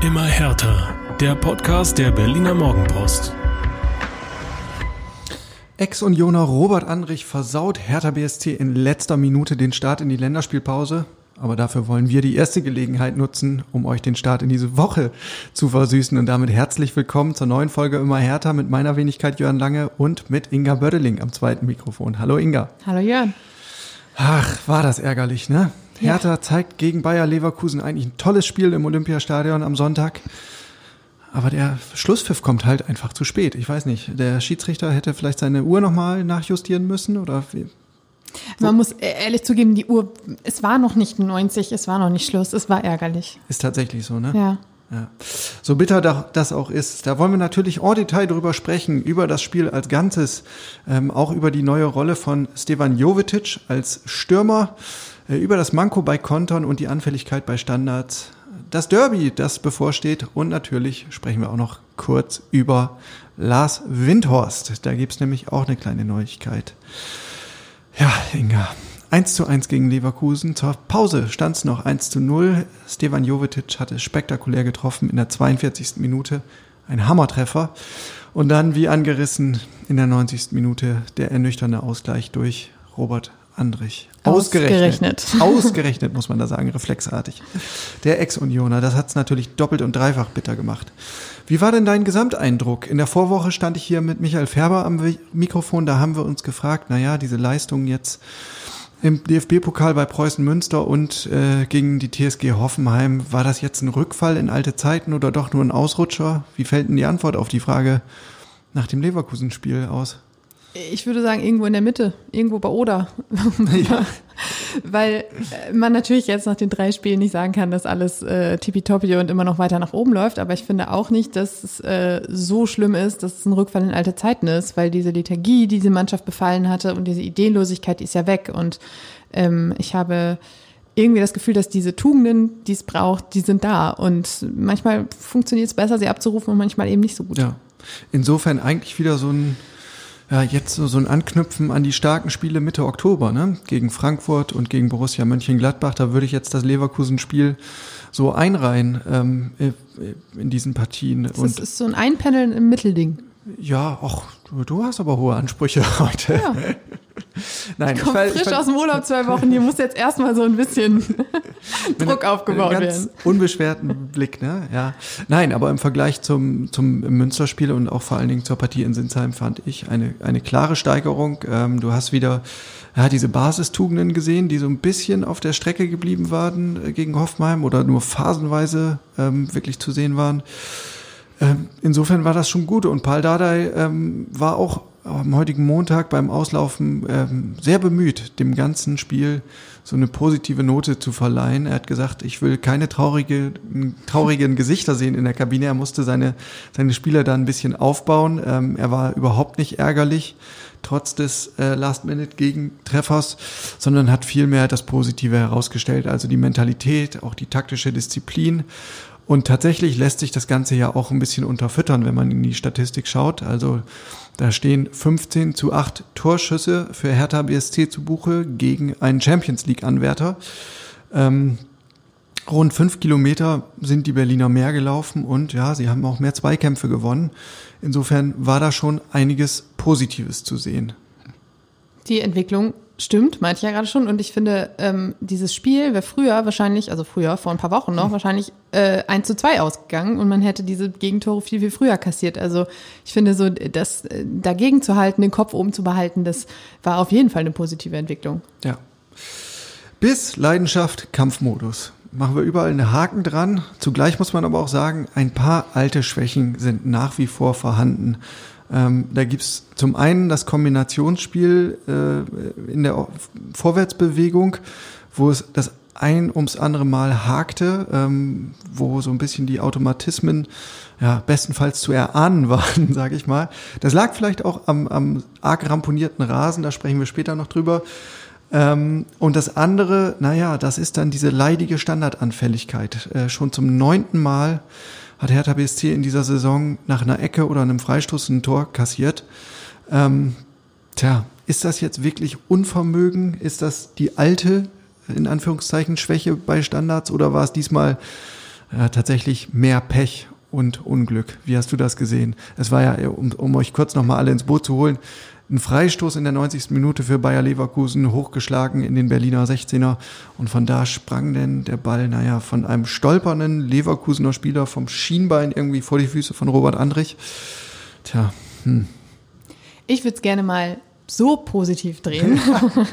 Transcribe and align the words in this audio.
Immer 0.00 0.22
härter. 0.22 0.94
Der 1.18 1.34
Podcast 1.34 1.98
der 1.98 2.12
Berliner 2.12 2.54
Morgenpost. 2.54 3.34
Ex-Unioner 5.76 6.42
Robert 6.42 6.86
Andrich 6.86 7.26
versaut 7.26 7.80
Hertha 7.80 8.12
BSC 8.12 8.54
in 8.54 8.76
letzter 8.76 9.16
Minute 9.16 9.56
den 9.56 9.72
Start 9.72 10.00
in 10.00 10.08
die 10.08 10.16
Länderspielpause. 10.16 11.04
Aber 11.40 11.56
dafür 11.56 11.88
wollen 11.88 12.08
wir 12.08 12.20
die 12.20 12.36
erste 12.36 12.62
Gelegenheit 12.62 13.16
nutzen, 13.16 13.64
um 13.72 13.86
euch 13.86 14.00
den 14.00 14.14
Start 14.14 14.42
in 14.42 14.48
diese 14.48 14.76
Woche 14.76 15.10
zu 15.52 15.68
versüßen. 15.68 16.16
Und 16.16 16.26
damit 16.26 16.50
herzlich 16.50 16.94
willkommen 16.94 17.34
zur 17.34 17.48
neuen 17.48 17.68
Folge 17.68 17.96
Immer 17.96 18.18
härter 18.18 18.52
mit 18.52 18.70
meiner 18.70 18.94
Wenigkeit 18.94 19.40
Jörn 19.40 19.58
Lange 19.58 19.88
und 19.98 20.30
mit 20.30 20.52
Inga 20.52 20.76
Bödeling 20.76 21.20
am 21.20 21.32
zweiten 21.32 21.66
Mikrofon. 21.66 22.20
Hallo 22.20 22.36
Inga. 22.36 22.68
Hallo 22.86 23.00
Jörn. 23.00 23.34
Ach, 24.16 24.58
war 24.68 24.84
das 24.84 25.00
ärgerlich, 25.00 25.48
ne? 25.48 25.72
Hertha 26.00 26.30
ja. 26.30 26.40
zeigt 26.40 26.78
gegen 26.78 27.02
Bayer 27.02 27.26
Leverkusen 27.26 27.80
eigentlich 27.80 28.06
ein 28.06 28.16
tolles 28.16 28.46
Spiel 28.46 28.72
im 28.72 28.84
Olympiastadion 28.84 29.62
am 29.62 29.76
Sonntag. 29.76 30.20
Aber 31.32 31.50
der 31.50 31.78
Schlusspfiff 31.94 32.42
kommt 32.42 32.64
halt 32.64 32.88
einfach 32.88 33.12
zu 33.12 33.24
spät. 33.24 33.54
Ich 33.54 33.68
weiß 33.68 33.86
nicht, 33.86 34.18
der 34.18 34.40
Schiedsrichter 34.40 34.90
hätte 34.90 35.12
vielleicht 35.14 35.38
seine 35.38 35.62
Uhr 35.62 35.80
nochmal 35.80 36.24
nachjustieren 36.24 36.86
müssen 36.86 37.16
oder 37.16 37.44
wie? 37.52 37.66
Man 38.58 38.76
muss 38.76 38.92
ehrlich 38.92 39.44
zugeben, 39.44 39.74
die 39.74 39.86
Uhr, 39.86 40.12
es 40.42 40.62
war 40.62 40.78
noch 40.78 40.94
nicht 40.94 41.18
90, 41.18 41.72
es 41.72 41.88
war 41.88 41.98
noch 41.98 42.10
nicht 42.10 42.26
Schluss, 42.26 42.52
es 42.52 42.68
war 42.68 42.84
ärgerlich. 42.84 43.40
Ist 43.48 43.62
tatsächlich 43.62 44.04
so, 44.04 44.20
ne? 44.20 44.32
Ja. 44.34 44.58
Ja. 44.90 45.08
So 45.60 45.76
bitter 45.76 46.00
das 46.32 46.50
auch 46.50 46.70
ist, 46.70 47.06
da 47.06 47.18
wollen 47.18 47.32
wir 47.32 47.36
natürlich 47.36 47.82
en 47.82 47.94
Detail 47.94 48.26
drüber 48.26 48.54
sprechen, 48.54 49.02
über 49.02 49.26
das 49.26 49.42
Spiel 49.42 49.68
als 49.68 49.90
Ganzes, 49.90 50.44
ähm, 50.88 51.10
auch 51.10 51.30
über 51.30 51.50
die 51.50 51.62
neue 51.62 51.84
Rolle 51.84 52.16
von 52.16 52.48
Stevan 52.56 52.96
Jovetic 52.96 53.60
als 53.68 54.00
Stürmer, 54.06 54.76
über 55.36 55.56
das 55.56 55.72
Manko 55.72 56.02
bei 56.02 56.16
Kontern 56.16 56.64
und 56.64 56.80
die 56.80 56.88
Anfälligkeit 56.88 57.44
bei 57.44 57.56
Standards, 57.56 58.30
das 58.70 58.88
Derby, 58.88 59.30
das 59.30 59.58
bevorsteht 59.58 60.26
und 60.34 60.48
natürlich 60.48 61.06
sprechen 61.10 61.42
wir 61.42 61.50
auch 61.50 61.56
noch 61.56 61.80
kurz 61.96 62.42
über 62.50 62.98
Lars 63.36 63.82
Windhorst. 63.86 64.84
Da 64.84 64.94
gibt's 64.94 65.20
nämlich 65.20 65.48
auch 65.48 65.66
eine 65.66 65.76
kleine 65.76 66.04
Neuigkeit. 66.04 66.74
Ja, 67.98 68.12
Inga, 68.32 68.68
1 69.10 69.34
zu 69.34 69.46
1 69.46 69.68
gegen 69.68 69.90
Leverkusen. 69.90 70.54
Zur 70.54 70.74
Pause 70.86 71.28
stand 71.28 71.56
es 71.56 71.64
noch 71.64 71.84
1 71.84 72.10
zu 72.10 72.20
0. 72.20 72.66
Stevan 72.86 73.24
Jovetic 73.24 73.80
hatte 73.80 73.98
spektakulär 73.98 74.64
getroffen 74.64 75.08
in 75.08 75.16
der 75.16 75.28
42. 75.28 75.96
Minute. 75.96 76.42
Ein 76.86 77.06
Hammertreffer. 77.06 77.70
Und 78.34 78.48
dann, 78.48 78.74
wie 78.74 78.88
angerissen, 78.88 79.60
in 79.88 79.96
der 79.96 80.06
90. 80.06 80.52
Minute 80.52 81.02
der 81.16 81.30
ernüchternde 81.30 81.82
Ausgleich 81.82 82.30
durch 82.30 82.70
Robert 82.96 83.32
Andrich. 83.56 84.08
Ausgerechnet. 84.28 85.22
Ausgerechnet, 85.22 85.40
Ausgerechnet 85.40 86.14
muss 86.14 86.28
man 86.28 86.38
da 86.38 86.46
sagen, 86.46 86.68
reflexartig. 86.70 87.42
Der 88.04 88.20
Ex-Unioner, 88.20 88.80
das 88.80 88.94
hat 88.94 89.08
es 89.08 89.14
natürlich 89.14 89.54
doppelt 89.56 89.82
und 89.82 89.94
dreifach 89.94 90.28
bitter 90.28 90.56
gemacht. 90.56 90.92
Wie 91.46 91.60
war 91.60 91.72
denn 91.72 91.84
dein 91.84 92.04
Gesamteindruck? 92.04 92.86
In 92.88 92.98
der 92.98 93.06
Vorwoche 93.06 93.52
stand 93.52 93.76
ich 93.76 93.84
hier 93.84 94.00
mit 94.00 94.20
Michael 94.20 94.46
Färber 94.46 94.84
am 94.84 95.00
Mikrofon, 95.32 95.86
da 95.86 95.98
haben 95.98 96.16
wir 96.16 96.24
uns 96.24 96.42
gefragt, 96.42 96.90
naja, 96.90 97.18
diese 97.18 97.36
Leistung 97.36 97.86
jetzt 97.86 98.20
im 99.00 99.22
DFB-Pokal 99.22 99.94
bei 99.94 100.04
Preußen 100.04 100.44
Münster 100.44 100.86
und 100.86 101.26
äh, 101.26 101.66
gegen 101.66 101.98
die 101.98 102.10
TSG 102.10 102.52
Hoffenheim. 102.52 103.22
War 103.30 103.44
das 103.44 103.60
jetzt 103.60 103.82
ein 103.82 103.88
Rückfall 103.88 104.36
in 104.36 104.50
alte 104.50 104.74
Zeiten 104.76 105.12
oder 105.12 105.30
doch 105.30 105.52
nur 105.52 105.64
ein 105.64 105.70
Ausrutscher? 105.70 106.44
Wie 106.56 106.64
fällt 106.64 106.88
denn 106.88 106.96
die 106.96 107.04
Antwort 107.04 107.36
auf 107.36 107.48
die 107.48 107.60
Frage 107.60 108.02
nach 108.74 108.86
dem 108.86 109.00
Leverkusen-Spiel 109.00 109.86
aus? 109.86 110.18
Ich 110.92 111.06
würde 111.06 111.22
sagen, 111.22 111.42
irgendwo 111.42 111.66
in 111.66 111.72
der 111.72 111.82
Mitte, 111.82 112.12
irgendwo 112.32 112.58
bei 112.58 112.68
Oder. 112.68 113.08
Ja. 113.88 114.06
Weil 114.84 115.24
äh, 115.68 115.72
man 115.72 115.92
natürlich 115.92 116.28
jetzt 116.28 116.46
nach 116.46 116.54
den 116.54 116.70
drei 116.70 116.92
Spielen 116.92 117.18
nicht 117.18 117.32
sagen 117.32 117.52
kann, 117.52 117.72
dass 117.72 117.86
alles 117.86 118.22
äh, 118.22 118.56
tippitoppi 118.58 119.16
und 119.16 119.30
immer 119.30 119.42
noch 119.42 119.58
weiter 119.58 119.80
nach 119.80 119.92
oben 119.92 120.12
läuft. 120.12 120.38
Aber 120.38 120.52
ich 120.52 120.62
finde 120.62 120.92
auch 120.92 121.10
nicht, 121.10 121.34
dass 121.34 121.64
es 121.64 121.80
äh, 121.80 122.22
so 122.28 122.66
schlimm 122.66 122.94
ist, 122.94 123.24
dass 123.24 123.40
es 123.40 123.46
ein 123.46 123.52
Rückfall 123.52 123.82
in 123.82 123.90
alte 123.92 124.14
Zeiten 124.14 124.46
ist, 124.46 124.76
weil 124.76 124.90
diese 124.90 125.10
Lethargie, 125.10 125.66
die 125.66 125.78
diese 125.78 125.90
Mannschaft 125.90 126.24
befallen 126.24 126.68
hatte 126.68 126.94
und 126.94 127.04
diese 127.04 127.20
Ideenlosigkeit, 127.20 127.98
die 127.98 128.04
ist 128.04 128.14
ja 128.14 128.28
weg. 128.28 128.52
Und 128.54 128.78
ähm, 129.32 129.74
ich 129.78 129.94
habe 129.94 130.38
irgendwie 130.94 131.20
das 131.20 131.32
Gefühl, 131.32 131.54
dass 131.54 131.68
diese 131.68 131.96
Tugenden, 131.96 132.64
die 132.64 132.72
es 132.72 132.82
braucht, 132.82 133.34
die 133.34 133.40
sind 133.40 133.64
da. 133.64 133.90
Und 133.90 134.46
manchmal 134.54 135.06
funktioniert 135.18 135.68
es 135.68 135.74
besser, 135.74 135.98
sie 135.98 136.08
abzurufen 136.08 136.52
und 136.52 136.58
manchmal 136.58 136.88
eben 136.88 137.00
nicht 137.00 137.16
so 137.16 137.24
gut. 137.24 137.38
Ja. 137.38 137.56
Insofern 138.12 138.58
eigentlich 138.58 138.98
wieder 138.98 139.16
so 139.16 139.30
ein 139.30 139.56
ja, 140.30 140.42
jetzt 140.42 140.74
so, 140.74 140.86
so 140.86 140.98
ein 140.98 141.06
Anknüpfen 141.06 141.70
an 141.70 141.82
die 141.82 141.92
starken 141.92 142.28
Spiele 142.30 142.60
Mitte 142.60 142.84
Oktober, 142.84 143.32
ne? 143.32 143.56
Gegen 143.66 143.90
Frankfurt 143.90 144.52
und 144.52 144.68
gegen 144.68 144.90
Borussia 144.90 145.24
Mönchengladbach. 145.24 145.94
Da 145.94 146.12
würde 146.12 146.26
ich 146.26 146.32
jetzt 146.32 146.52
das 146.52 146.64
Leverkusen-Spiel 146.64 147.56
so 148.12 148.32
einreihen 148.32 149.00
ähm, 149.10 149.50
in 150.36 150.50
diesen 150.50 150.74
Partien. 150.74 151.24
Das 151.24 151.38
und 151.38 151.58
ist 151.58 151.78
so 151.78 151.86
ein 151.86 151.94
Einpendeln 151.94 152.52
im 152.52 152.68
Mittelding. 152.68 153.18
Ja, 153.58 153.98
ach, 154.02 154.24
du, 154.48 154.64
du 154.64 154.84
hast 154.84 155.00
aber 155.00 155.16
hohe 155.16 155.34
Ansprüche 155.34 155.82
heute. 155.98 156.34
Ja. 156.34 156.54
Nein, 157.76 157.96
ich, 157.96 158.02
fall, 158.02 158.30
frisch 158.30 158.52
aus 158.52 158.66
dem 158.66 158.76
Urlaub 158.76 159.04
zwei 159.04 159.26
Wochen, 159.26 159.50
hier 159.50 159.60
muss 159.60 159.78
jetzt 159.78 159.96
erstmal 159.96 160.34
so 160.34 160.42
ein 160.42 160.56
bisschen 160.56 161.04
Druck 161.98 162.24
aufgebaut 162.24 162.72
ganz 162.72 162.84
werden. 162.84 163.10
Unbeschwerten 163.24 164.08
Blick, 164.08 164.42
ne? 164.42 164.68
Ja. 164.72 164.94
Nein, 165.28 165.52
aber 165.52 165.70
im 165.70 165.78
Vergleich 165.78 166.22
zum, 166.22 166.72
zum 166.72 167.00
Münsterspiel 167.00 167.72
und 167.72 167.88
auch 167.88 168.02
vor 168.02 168.18
allen 168.18 168.28
Dingen 168.28 168.44
zur 168.44 168.56
Partie 168.56 168.82
in 168.82 168.94
Sinsheim 168.94 169.32
fand 169.32 169.62
ich 169.66 169.88
eine, 169.88 170.14
eine 170.20 170.40
klare 170.40 170.76
Steigerung. 170.76 171.44
Ähm, 171.50 171.80
du 171.80 171.92
hast 171.92 172.12
wieder 172.12 172.42
ja, 172.96 173.08
diese 173.08 173.28
Basistugenden 173.28 174.12
gesehen, 174.12 174.48
die 174.48 174.58
so 174.58 174.66
ein 174.66 174.78
bisschen 174.78 175.24
auf 175.24 175.40
der 175.40 175.52
Strecke 175.52 175.88
geblieben 175.88 176.30
waren 176.30 176.84
äh, 176.84 176.92
gegen 176.92 177.18
Hoffenheim 177.18 177.64
oder 177.64 177.84
nur 177.84 178.00
phasenweise 178.00 178.98
ähm, 179.16 179.52
wirklich 179.54 179.78
zu 179.78 179.92
sehen 179.92 180.16
waren. 180.16 180.42
Ähm, 181.40 181.68
insofern 181.82 182.24
war 182.24 182.34
das 182.34 182.48
schon 182.48 182.66
gut 182.66 182.86
und 182.86 183.02
Paul 183.02 183.22
Dardai 183.22 183.70
ähm, 183.76 184.26
war 184.32 184.56
auch 184.56 184.82
am 185.08 185.34
heutigen 185.34 185.66
Montag 185.66 186.10
beim 186.10 186.30
Auslaufen 186.30 187.06
ähm, 187.08 187.54
sehr 187.60 187.78
bemüht, 187.78 188.38
dem 188.38 188.54
ganzen 188.54 188.98
Spiel 188.98 189.42
so 189.84 189.96
eine 189.96 190.06
positive 190.06 190.62
Note 190.62 190.98
zu 190.98 191.12
verleihen. 191.12 191.66
Er 191.66 191.76
hat 191.76 191.86
gesagt, 191.86 192.22
ich 192.22 192.42
will 192.42 192.58
keine 192.58 192.88
traurige, 192.90 193.52
traurigen 194.06 194.54
Gesichter 194.54 194.94
sehen 194.94 195.14
in 195.14 195.24
der 195.24 195.32
Kabine. 195.32 195.64
Er 195.64 195.74
musste 195.74 196.02
seine, 196.02 196.34
seine 196.76 196.92
Spieler 196.92 197.24
da 197.24 197.32
ein 197.32 197.46
bisschen 197.46 197.74
aufbauen. 197.74 198.40
Ähm, 198.44 198.76
er 198.76 198.90
war 198.90 199.16
überhaupt 199.16 199.56
nicht 199.56 199.78
ärgerlich, 199.78 200.36
trotz 200.82 201.14
des 201.14 201.52
äh, 201.58 201.74
Last-Minute-Gegentreffers, 201.74 203.38
sondern 203.78 204.10
hat 204.10 204.26
vielmehr 204.26 204.68
das 204.68 204.84
Positive 204.84 205.36
herausgestellt, 205.36 206.06
also 206.06 206.28
die 206.28 206.36
Mentalität, 206.36 207.22
auch 207.22 207.34
die 207.34 207.46
taktische 207.46 207.92
Disziplin. 207.92 208.64
Und 209.26 209.46
tatsächlich 209.46 209.98
lässt 209.98 210.20
sich 210.20 210.32
das 210.32 210.46
Ganze 210.46 210.74
ja 210.74 210.94
auch 210.94 211.10
ein 211.10 211.18
bisschen 211.18 211.44
unterfüttern, 211.44 212.06
wenn 212.06 212.14
man 212.14 212.30
in 212.30 212.42
die 212.42 212.54
Statistik 212.54 213.06
schaut. 213.06 213.42
Also 213.42 213.82
da 214.38 214.52
stehen 214.52 214.88
15 214.90 215.56
zu 215.56 215.72
8 215.72 216.04
Torschüsse 216.14 216.88
für 216.92 217.12
Hertha 217.12 217.42
BSC 217.42 217.88
zu 217.88 218.04
Buche 218.04 218.46
gegen 218.46 218.94
einen 219.00 219.20
Champions 219.20 219.66
League-Anwärter. 219.66 220.36
Ähm, 221.12 221.58
rund 222.48 222.72
fünf 222.72 223.00
Kilometer 223.00 223.64
sind 223.80 224.06
die 224.06 224.12
Berliner 224.12 224.48
mehr 224.48 224.72
gelaufen 224.72 225.24
und 225.24 225.54
ja, 225.54 225.74
sie 225.74 225.88
haben 225.88 226.04
auch 226.04 226.20
mehr 226.20 226.34
Zweikämpfe 226.34 226.88
gewonnen. 226.88 227.32
Insofern 227.82 228.32
war 228.38 228.60
da 228.60 228.70
schon 228.70 229.00
einiges 229.10 229.64
Positives 229.76 230.44
zu 230.44 230.56
sehen. 230.56 230.92
Die 232.06 232.20
Entwicklung 232.20 232.74
Stimmt, 233.00 233.40
meinte 233.40 233.58
ich 233.58 233.62
ja 233.62 233.70
gerade 233.70 233.86
schon. 233.86 234.08
Und 234.08 234.20
ich 234.20 234.32
finde, 234.32 234.70
ähm, 234.78 235.14
dieses 235.20 235.54
Spiel 235.54 235.92
wäre 235.92 236.02
früher 236.02 236.44
wahrscheinlich, 236.44 236.90
also 236.90 237.04
früher, 237.04 237.36
vor 237.36 237.52
ein 237.52 237.58
paar 237.58 237.70
Wochen 237.70 237.94
noch, 237.94 238.08
mhm. 238.08 238.12
wahrscheinlich 238.12 238.52
äh, 238.72 239.04
1 239.06 239.24
zu 239.24 239.36
2 239.36 239.60
ausgegangen 239.60 240.18
und 240.18 240.28
man 240.28 240.42
hätte 240.42 240.64
diese 240.64 240.90
Gegentore 240.90 241.40
viel, 241.40 241.60
viel 241.60 241.70
früher 241.70 241.96
kassiert. 241.96 242.38
Also 242.38 242.66
ich 243.04 243.12
finde 243.12 243.34
so, 243.34 243.50
das 243.50 244.04
äh, 244.06 244.24
dagegen 244.26 244.82
zu 244.82 244.96
halten, 244.96 245.22
den 245.22 245.30
Kopf 245.30 245.54
oben 245.54 245.72
zu 245.72 245.84
behalten, 245.84 246.24
das 246.24 246.46
war 246.82 246.98
auf 246.98 247.12
jeden 247.12 247.30
Fall 247.30 247.40
eine 247.40 247.52
positive 247.52 247.96
Entwicklung. 247.96 248.42
Ja. 248.64 248.78
Bis 250.00 250.36
Leidenschaft, 250.36 251.12
Kampfmodus. 251.12 251.92
Machen 252.10 252.34
wir 252.34 252.42
überall 252.42 252.70
einen 252.70 252.90
Haken 252.90 253.22
dran. 253.22 253.62
Zugleich 253.78 254.18
muss 254.18 254.32
man 254.32 254.44
aber 254.44 254.58
auch 254.58 254.68
sagen, 254.68 255.06
ein 255.14 255.30
paar 255.30 255.66
alte 255.74 256.02
Schwächen 256.02 256.58
sind 256.58 256.84
nach 256.84 257.18
wie 257.18 257.28
vor 257.28 257.54
vorhanden. 257.54 258.16
Ähm, 258.72 259.06
da 259.12 259.24
gibt's 259.24 259.66
zum 259.74 259.96
einen 259.96 260.28
das 260.28 260.46
Kombinationsspiel 260.46 261.78
äh, 261.88 262.72
in 262.72 262.82
der 262.82 263.08
Vorwärtsbewegung, 263.54 264.58
wo 265.14 265.30
es 265.30 265.44
das 265.52 265.72
ein 265.94 266.30
ums 266.34 266.56
andere 266.56 266.84
Mal 266.84 267.26
hakte, 267.26 267.86
ähm, 267.92 268.52
wo 268.72 269.00
so 269.00 269.10
ein 269.10 269.18
bisschen 269.18 269.46
die 269.46 269.60
Automatismen 269.60 270.46
ja, 271.00 271.22
bestenfalls 271.26 271.80
zu 271.80 271.92
erahnen 271.92 272.48
waren, 272.48 272.92
sage 272.92 273.16
ich 273.16 273.26
mal. 273.26 273.48
Das 273.80 273.92
lag 273.92 274.14
vielleicht 274.14 274.44
auch 274.44 274.68
am, 274.68 274.86
am 274.88 275.22
arg 275.40 275.68
ramponierten 275.68 276.24
Rasen, 276.24 276.62
da 276.62 276.70
sprechen 276.70 276.98
wir 276.98 277.06
später 277.06 277.34
noch 277.34 277.46
drüber. 277.46 277.82
Ähm, 278.50 279.06
und 279.18 279.36
das 279.36 279.56
andere, 279.56 280.14
naja, 280.20 280.56
das 280.56 280.78
ist 280.78 280.96
dann 280.96 281.10
diese 281.10 281.30
leidige 281.30 281.78
Standardanfälligkeit. 281.78 283.08
Äh, 283.14 283.28
schon 283.28 283.52
zum 283.52 283.76
neunten 283.76 284.18
Mal 284.22 284.60
hat 285.18 285.30
Hertha 285.30 285.54
BSC 285.54 285.92
in 285.92 286.02
dieser 286.02 286.24
Saison 286.24 286.78
nach 286.86 287.02
einer 287.02 287.20
Ecke 287.20 287.48
oder 287.48 287.62
einem 287.62 287.78
Freistoß 287.78 288.28
ein 288.28 288.42
Tor 288.42 288.72
kassiert. 288.72 289.24
Ähm, 289.90 290.36
tja, 290.94 291.24
ist 291.46 291.64
das 291.64 291.80
jetzt 291.80 292.02
wirklich 292.02 292.36
Unvermögen? 292.48 293.34
Ist 293.34 293.62
das 293.62 293.94
die 293.94 294.18
alte, 294.18 294.68
in 295.08 295.26
Anführungszeichen, 295.26 295.96
Schwäche 295.96 296.36
bei 296.36 296.62
Standards 296.62 297.10
oder 297.10 297.32
war 297.32 297.44
es 297.44 297.52
diesmal 297.52 297.98
äh, 298.70 298.90
tatsächlich 298.90 299.52
mehr 299.52 299.80
Pech 299.80 300.28
und 300.50 300.84
Unglück. 300.86 301.38
Wie 301.44 301.56
hast 301.56 301.72
du 301.72 301.76
das 301.76 301.96
gesehen? 301.96 302.34
Es 302.56 302.70
war 302.70 302.82
ja, 302.82 303.08
um, 303.08 303.32
um 303.32 303.54
euch 303.56 303.72
kurz 303.72 303.94
nochmal 303.94 304.18
alle 304.18 304.30
ins 304.30 304.44
Boot 304.44 304.64
zu 304.64 304.74
holen, 304.74 304.98
ein 305.50 305.58
Freistoß 305.58 306.16
in 306.16 306.24
der 306.24 306.32
90. 306.32 306.70
Minute 306.70 307.02
für 307.02 307.18
Bayer 307.18 307.40
Leverkusen, 307.40 308.12
hochgeschlagen 308.12 308.82
in 308.82 308.94
den 308.94 309.08
Berliner 309.08 309.44
16er. 309.44 309.96
Und 310.36 310.50
von 310.50 310.66
da 310.66 310.84
sprang 310.84 311.32
denn 311.32 311.64
der 311.64 311.78
Ball, 311.78 312.08
naja, 312.08 312.40
von 312.40 312.66
einem 312.66 312.84
stolpernden 312.84 313.60
Leverkusener 313.60 314.34
Spieler 314.34 314.66
vom 314.66 314.88
Schienbein 314.88 315.52
irgendwie 315.52 315.80
vor 315.80 315.98
die 315.98 316.06
Füße 316.06 316.34
von 316.34 316.48
Robert 316.48 316.76
Andrich. 316.76 317.16
Tja, 318.04 318.32
hm. 318.64 318.86
Ich 319.86 320.04
würde 320.04 320.16
es 320.16 320.22
gerne 320.22 320.42
mal 320.42 320.78
so 321.10 321.36
positiv 321.36 322.02
drehen, 322.02 322.40